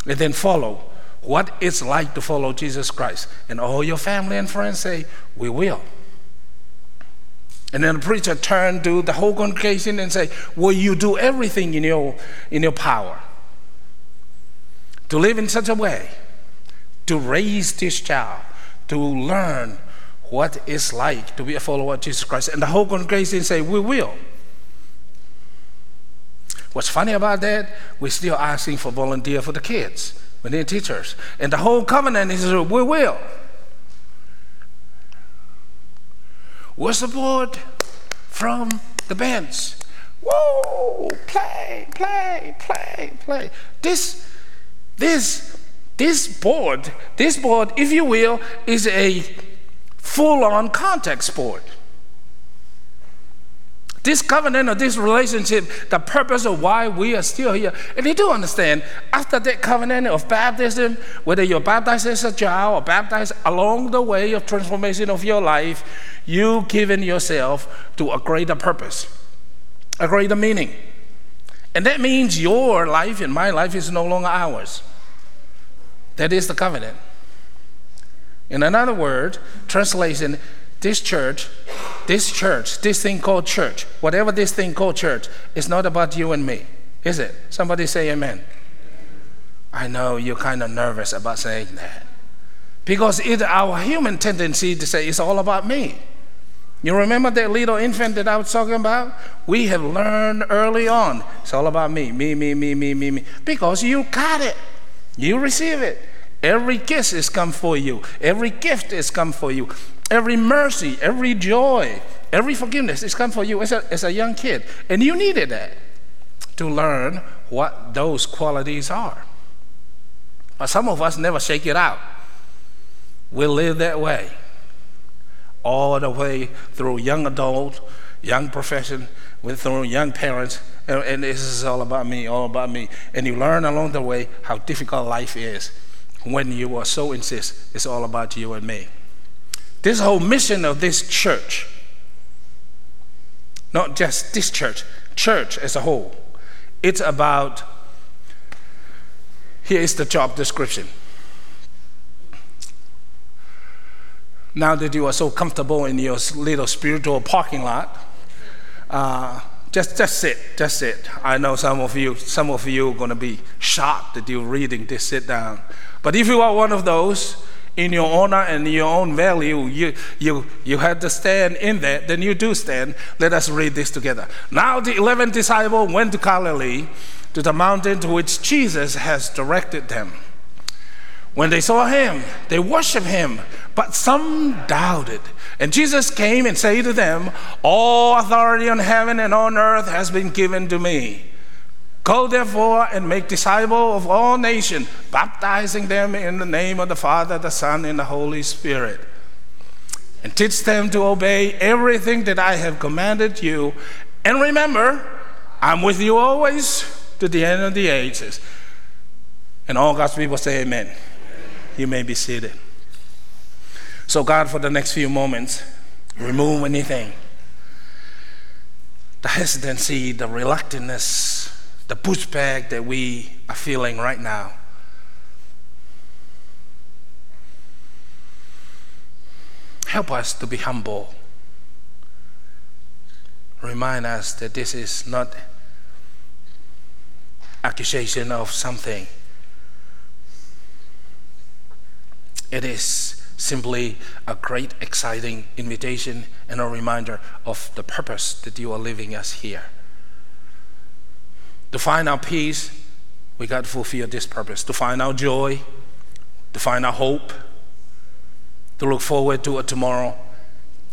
and 0.07 0.19
then 0.19 0.33
follow 0.33 0.85
what 1.27 1.53
it's 1.61 1.83
like 1.83 2.15
to 2.15 2.21
follow 2.21 2.53
Jesus 2.53 2.91
Christ. 2.91 3.29
And 3.49 3.61
all 3.61 3.83
your 3.83 3.97
family 3.97 4.37
and 4.37 4.49
friends 4.49 4.81
say, 4.81 5.07
We 5.37 5.49
will. 5.49 5.83
And 7.73 7.83
then 7.83 7.97
the 7.97 8.01
preacher 8.01 8.35
turned 8.35 8.85
to 8.85 9.03
the 9.03 9.15
whole 9.15 9.35
congregation 9.35 9.99
and 9.99 10.13
say, 10.13 10.31
Will 10.55 10.73
you 10.73 10.95
do 10.95 11.19
everything 11.19 11.75
in 11.75 11.83
your, 11.83 12.17
in 12.51 12.63
your 12.63 12.73
power 12.73 13.21
to 15.09 15.19
live 15.19 15.39
in 15.39 15.49
such 15.49 15.69
a 15.69 15.75
way, 15.75 16.11
to 17.07 17.19
raise 17.19 17.73
this 17.75 18.01
child, 18.01 18.43
to 18.89 18.97
learn 18.99 19.79
what 20.31 20.61
it's 20.67 20.93
like 20.93 21.37
to 21.37 21.45
be 21.45 21.55
a 21.55 21.61
follower 21.61 21.95
of 21.95 22.01
Jesus 22.01 22.23
Christ? 22.23 22.49
And 22.49 22.63
the 22.63 22.67
whole 22.67 22.87
congregation 22.87 23.43
say, 23.43 23.61
We 23.61 23.81
will. 23.81 24.15
What's 26.77 26.91
funny 26.91 27.13
about 27.13 27.41
that? 27.41 27.71
We're 27.99 28.11
still 28.11 28.35
asking 28.35 28.77
for 28.77 28.93
volunteer 28.93 29.41
for 29.41 29.51
the 29.51 29.63
kids. 29.63 30.13
We 30.43 30.51
need 30.51 30.69
teachers. 30.69 31.17
And 31.39 31.51
the 31.51 31.57
whole 31.57 31.83
covenant 31.87 32.31
is 32.31 32.45
we 32.53 32.83
will. 32.83 33.17
We'll 36.77 36.93
support 36.93 37.57
from 38.29 38.69
the 39.09 39.15
bands. 39.15 39.81
Whoa, 40.21 41.09
play, 41.27 41.89
play, 41.95 42.55
play, 42.59 43.13
play. 43.21 43.51
This, 43.81 44.31
this, 44.99 45.57
this 45.97 46.29
board, 46.29 46.93
this 47.17 47.39
board, 47.39 47.73
if 47.79 47.91
you 47.91 48.05
will, 48.05 48.39
is 48.67 48.87
a 48.87 49.25
full-on 49.97 50.69
contact 50.69 51.25
sport 51.25 51.63
this 54.07 54.23
covenant 54.23 54.69
or 54.69 54.75
this 54.75 54.97
relationship, 54.97 55.69
the 55.91 55.99
purpose 55.99 56.47
of 56.47 56.63
why 56.63 56.89
we 56.89 57.15
are 57.15 57.23
still 57.23 57.53
here. 57.53 57.73
And 57.97 58.07
they 58.07 58.15
do 58.15 58.31
understand 58.31 58.83
after 59.13 59.39
that 59.41 59.61
covenant 59.61 60.07
of 60.07 60.29
baptism, 60.29 60.97
whether 61.25 61.43
you're 61.43 61.61
baptized 61.61 62.07
as 62.07 62.25
a 62.25 62.33
child 62.33 62.77
or 62.77 62.85
baptized 62.85 63.33
along 63.45 63.91
the 63.91 64.01
way 64.01 64.33
of 64.33 64.47
transformation 64.47 65.11
of 65.11 65.25
your 65.25 65.43
life, 65.43 65.85
you've 66.25 66.69
given 66.69 67.03
yourself 67.03 67.91
to 67.97 68.13
a 68.13 68.19
greater 68.19 68.55
purpose, 68.55 69.07
a 70.01 70.09
greater 70.09 70.37
meaning. 70.37 70.71
And 71.75 71.85
that 71.85 72.01
means 72.01 72.41
your 72.41 72.87
life 72.87 73.21
and 73.21 73.33
my 73.33 73.51
life 73.51 73.75
is 73.75 73.91
no 73.91 74.05
longer 74.07 74.29
ours. 74.29 74.83
That 76.15 76.33
is 76.33 76.47
the 76.47 76.55
covenant. 76.55 76.97
In 78.49 78.63
another 78.63 78.95
word, 78.95 79.39
translation, 79.67 80.39
this 80.81 81.01
church 81.01 81.49
this 82.07 82.33
church, 82.33 82.81
this 82.81 83.03
thing 83.03 83.21
called 83.21 83.47
church, 83.47 83.85
whatever 84.01 84.33
this 84.33 84.53
thing 84.53 84.75
called 84.75 84.97
church, 84.97 85.29
is 85.55 85.69
not 85.69 85.87
about 85.87 86.17
you 86.17 86.33
and 86.33 86.45
me, 86.45 86.65
is 87.05 87.19
it? 87.19 87.35
Somebody 87.51 87.87
say 87.87 88.11
amen. 88.11 88.43
I 89.73 89.89
know 89.89 90.17
you're 90.17 90.37
kind 90.37 90.63
of 90.63 90.71
nervous 90.71 91.13
about 91.13 91.39
saying 91.39 91.69
that. 91.75 92.07
Because 92.85 93.21
it's 93.21 93.43
our 93.43 93.79
human 93.81 94.17
tendency 94.17 94.75
to 94.75 94.87
say 94.87 95.09
it's 95.09 95.21
all 95.21 95.39
about 95.39 95.67
me. 95.67 95.97
You 96.83 96.95
remember 96.97 97.31
that 97.31 97.51
little 97.51 97.77
infant 97.77 98.15
that 98.15 98.29
I 98.29 98.37
was 98.37 98.53
talking 98.53 98.75
about? 98.75 99.13
We 99.47 99.67
have 99.67 99.83
learned 99.83 100.45
early 100.51 100.87
on 100.87 101.25
it's 101.43 101.53
all 101.53 101.67
about 101.67 101.91
me, 101.91 102.13
me, 102.13 102.35
me, 102.35 102.55
me, 102.55 102.75
me, 102.75 102.95
me, 102.95 103.11
me. 103.11 103.25
Because 103.45 103.83
you 103.83 104.05
got 104.05 104.41
it, 104.41 104.57
you 105.17 105.39
receive 105.39 105.83
it. 105.83 106.01
Every 106.43 106.79
kiss 106.79 107.13
is 107.13 107.29
come 107.29 107.51
for 107.51 107.77
you, 107.77 108.03
every 108.21 108.51
gift 108.51 108.93
is 108.93 109.11
come 109.11 109.33
for 109.33 109.51
you. 109.51 109.69
Every 110.11 110.37
mercy, 110.37 110.97
every 111.01 111.35
joy, 111.35 112.01
every 112.33 112.55
forgiveness 112.55 113.03
is 113.03 113.15
come 113.15 113.31
for 113.31 113.43
you 113.45 113.61
as 113.63 113.73
a, 113.73 113.85
as 113.93 114.05
a 114.05 114.13
young 114.13 114.35
kid. 114.35 114.65
And 114.89 115.03
you 115.03 115.17
needed 115.17 115.49
that 115.49 115.73
to 116.57 116.69
learn 116.69 117.23
what 117.51 117.95
those 117.95 118.27
qualities 118.27 118.91
are. 118.91 119.25
But 120.59 120.69
some 120.69 120.89
of 120.89 121.03
us 121.03 121.19
never 121.19 121.41
shake 121.41 121.67
it 121.67 121.77
out. 121.77 121.99
We 123.33 123.47
live 123.47 123.79
that 123.79 124.01
way 124.01 124.31
all 125.67 125.99
the 125.99 126.09
way 126.09 126.47
through 126.73 126.99
young 126.99 127.27
adult, 127.27 127.81
young 128.23 128.49
profession, 128.49 129.09
through 129.45 129.83
young 129.83 130.13
parents, 130.13 130.61
and, 130.87 131.03
and 131.03 131.25
this 131.25 131.41
is 131.41 131.65
all 131.65 131.83
about 131.83 132.07
me, 132.07 132.29
all 132.29 132.47
about 132.47 132.71
me. 132.71 132.89
And 133.13 133.27
you 133.27 133.35
learn 133.35 133.65
along 133.65 133.91
the 133.91 134.01
way 134.01 134.29
how 134.43 134.59
difficult 134.59 135.09
life 135.09 135.37
is 135.37 135.73
when 136.23 136.53
you 136.53 136.77
are 136.77 136.85
so 136.85 137.13
insist 137.13 137.75
it's 137.75 137.87
all 137.87 138.05
about 138.05 138.37
you 138.37 138.53
and 138.53 138.65
me. 138.65 138.87
This 139.87 140.01
whole 140.01 140.19
mission 140.19 140.65
of 140.65 140.81
this 140.81 141.09
church, 141.09 141.65
not 143.73 143.95
just 143.95 144.35
this 144.35 144.51
church, 144.51 144.83
church 145.15 145.59
as 145.59 145.77
a 145.77 145.83
whole, 145.83 146.13
it's 146.83 147.01
about 147.01 147.63
here 149.63 149.81
is 149.81 149.95
the 149.95 150.05
job 150.05 150.35
description. 150.35 150.89
Now 154.57 154.75
that 154.75 154.93
you 154.93 155.07
are 155.07 155.13
so 155.13 155.31
comfortable 155.31 155.85
in 155.85 156.01
your 156.01 156.19
little 156.35 156.67
spiritual 156.67 157.21
parking 157.21 157.63
lot, 157.63 157.97
Uh, 158.91 159.41
just, 159.71 159.97
just 159.97 160.19
sit, 160.19 160.37
just 160.57 160.79
sit. 160.79 161.09
I 161.23 161.39
know 161.39 161.55
some 161.55 161.79
of 161.79 161.97
you, 161.97 162.17
some 162.17 162.51
of 162.51 162.67
you 162.67 162.91
are 162.91 162.95
going 162.95 163.11
to 163.11 163.15
be 163.15 163.39
shocked 163.61 164.15
that 164.15 164.29
you're 164.29 164.51
reading 164.59 164.87
this. 164.87 165.05
Sit 165.05 165.29
down. 165.29 165.61
But 166.03 166.17
if 166.17 166.27
you 166.27 166.41
are 166.41 166.53
one 166.53 166.73
of 166.73 166.85
those, 166.85 167.37
in 167.77 167.93
your 167.93 168.11
honor 168.11 168.43
and 168.43 168.67
your 168.67 168.87
own 168.87 169.15
value, 169.15 169.67
you, 169.67 169.95
you, 170.19 170.47
you 170.65 170.79
had 170.79 171.01
to 171.03 171.11
stand 171.11 171.57
in 171.57 171.81
that, 171.81 172.09
then 172.09 172.23
you 172.23 172.35
do 172.35 172.55
stand. 172.55 172.95
Let 173.19 173.33
us 173.33 173.49
read 173.49 173.75
this 173.75 173.91
together. 173.91 174.29
Now 174.51 174.81
the 174.81 174.97
eleven 174.97 175.31
disciples 175.31 175.93
went 175.93 176.13
to 176.13 176.19
Galilee, 176.19 176.89
to 177.35 177.43
the 177.43 177.53
mountain 177.53 178.01
to 178.01 178.09
which 178.09 178.41
Jesus 178.41 178.95
has 178.95 179.29
directed 179.29 179.89
them. 179.89 180.13
When 181.35 181.51
they 181.51 181.61
saw 181.61 181.87
him, 181.87 182.25
they 182.49 182.59
worshiped 182.59 183.07
him, 183.07 183.41
but 183.75 183.95
some 183.95 184.59
doubted. 184.67 185.21
And 185.61 185.71
Jesus 185.71 186.11
came 186.11 186.47
and 186.47 186.57
said 186.57 186.85
to 186.85 186.95
them, 186.95 187.31
All 187.63 188.19
authority 188.19 188.71
on 188.71 188.79
heaven 188.79 189.21
and 189.21 189.35
on 189.35 189.59
earth 189.59 189.87
has 189.87 190.11
been 190.11 190.31
given 190.31 190.67
to 190.69 190.79
me. 190.79 191.27
Go 192.07 192.29
therefore 192.29 192.87
and 192.93 193.09
make 193.09 193.27
disciples 193.27 194.05
of 194.05 194.09
all 194.09 194.39
nations, 194.39 194.89
baptizing 195.11 195.89
them 195.89 196.15
in 196.15 196.39
the 196.39 196.47
name 196.47 196.79
of 196.79 196.89
the 196.89 196.95
Father, 196.95 197.37
the 197.37 197.51
Son, 197.51 197.85
and 197.85 197.99
the 197.99 198.05
Holy 198.05 198.45
Spirit. 198.45 199.01
And 200.23 200.35
teach 200.37 200.63
them 200.63 200.89
to 200.91 201.03
obey 201.03 201.55
everything 201.55 202.23
that 202.25 202.39
I 202.39 202.55
have 202.55 202.79
commanded 202.79 203.43
you. 203.43 203.75
And 204.25 204.41
remember, 204.41 205.05
I'm 205.61 205.83
with 205.83 206.01
you 206.01 206.17
always 206.17 206.85
to 207.19 207.29
the 207.29 207.45
end 207.45 207.63
of 207.63 207.75
the 207.75 207.89
ages. 207.89 208.41
And 209.67 209.77
all 209.77 209.93
God's 209.93 210.15
people 210.15 210.37
say, 210.37 210.61
Amen. 210.61 210.87
amen. 210.87 210.97
You 211.77 211.89
may 211.89 212.05
be 212.05 212.15
seated. 212.15 212.53
So, 214.07 214.23
God, 214.23 214.49
for 214.49 214.61
the 214.61 214.71
next 214.71 214.93
few 214.93 215.09
moments, 215.09 215.65
remove 216.21 216.65
anything 216.65 217.13
the 219.23 219.29
hesitancy, 219.29 220.13
the 220.13 220.29
reluctantness, 220.29 221.36
the 221.89 221.97
pushback 221.97 222.71
that 222.71 222.85
we 222.85 223.31
are 223.49 223.55
feeling 223.55 223.99
right 223.99 224.21
now. 224.21 224.53
Help 229.87 230.11
us 230.11 230.33
to 230.35 230.47
be 230.47 230.57
humble. 230.57 231.15
Remind 233.63 234.05
us 234.05 234.33
that 234.35 234.55
this 234.55 234.75
is 234.75 235.07
not 235.07 235.35
accusation 237.63 238.31
of 238.31 238.51
something. 238.51 239.07
It 242.51 242.65
is 242.65 243.23
simply 243.37 243.97
a 244.27 244.35
great, 244.35 244.75
exciting 244.81 245.47
invitation 245.57 246.27
and 246.49 246.61
a 246.61 246.65
reminder 246.65 247.21
of 247.45 247.71
the 247.75 247.83
purpose 247.83 248.35
that 248.41 248.59
you 248.59 248.73
are 248.73 248.79
leaving 248.79 249.15
us 249.15 249.33
here. 249.43 249.65
To 251.73 251.79
find 251.79 252.09
our 252.09 252.19
peace, 252.19 252.71
we 253.39 253.47
got 253.47 253.65
to 253.65 253.71
fulfill 253.71 254.07
this 254.07 254.27
purpose. 254.27 254.63
To 254.65 254.73
find 254.73 255.03
our 255.03 255.13
joy, 255.13 255.61
to 256.53 256.61
find 256.61 256.87
our 256.87 256.93
hope, 256.93 257.33
to 258.79 258.87
look 258.87 259.01
forward 259.01 259.45
to 259.45 259.59
a 259.59 259.63
tomorrow. 259.63 260.17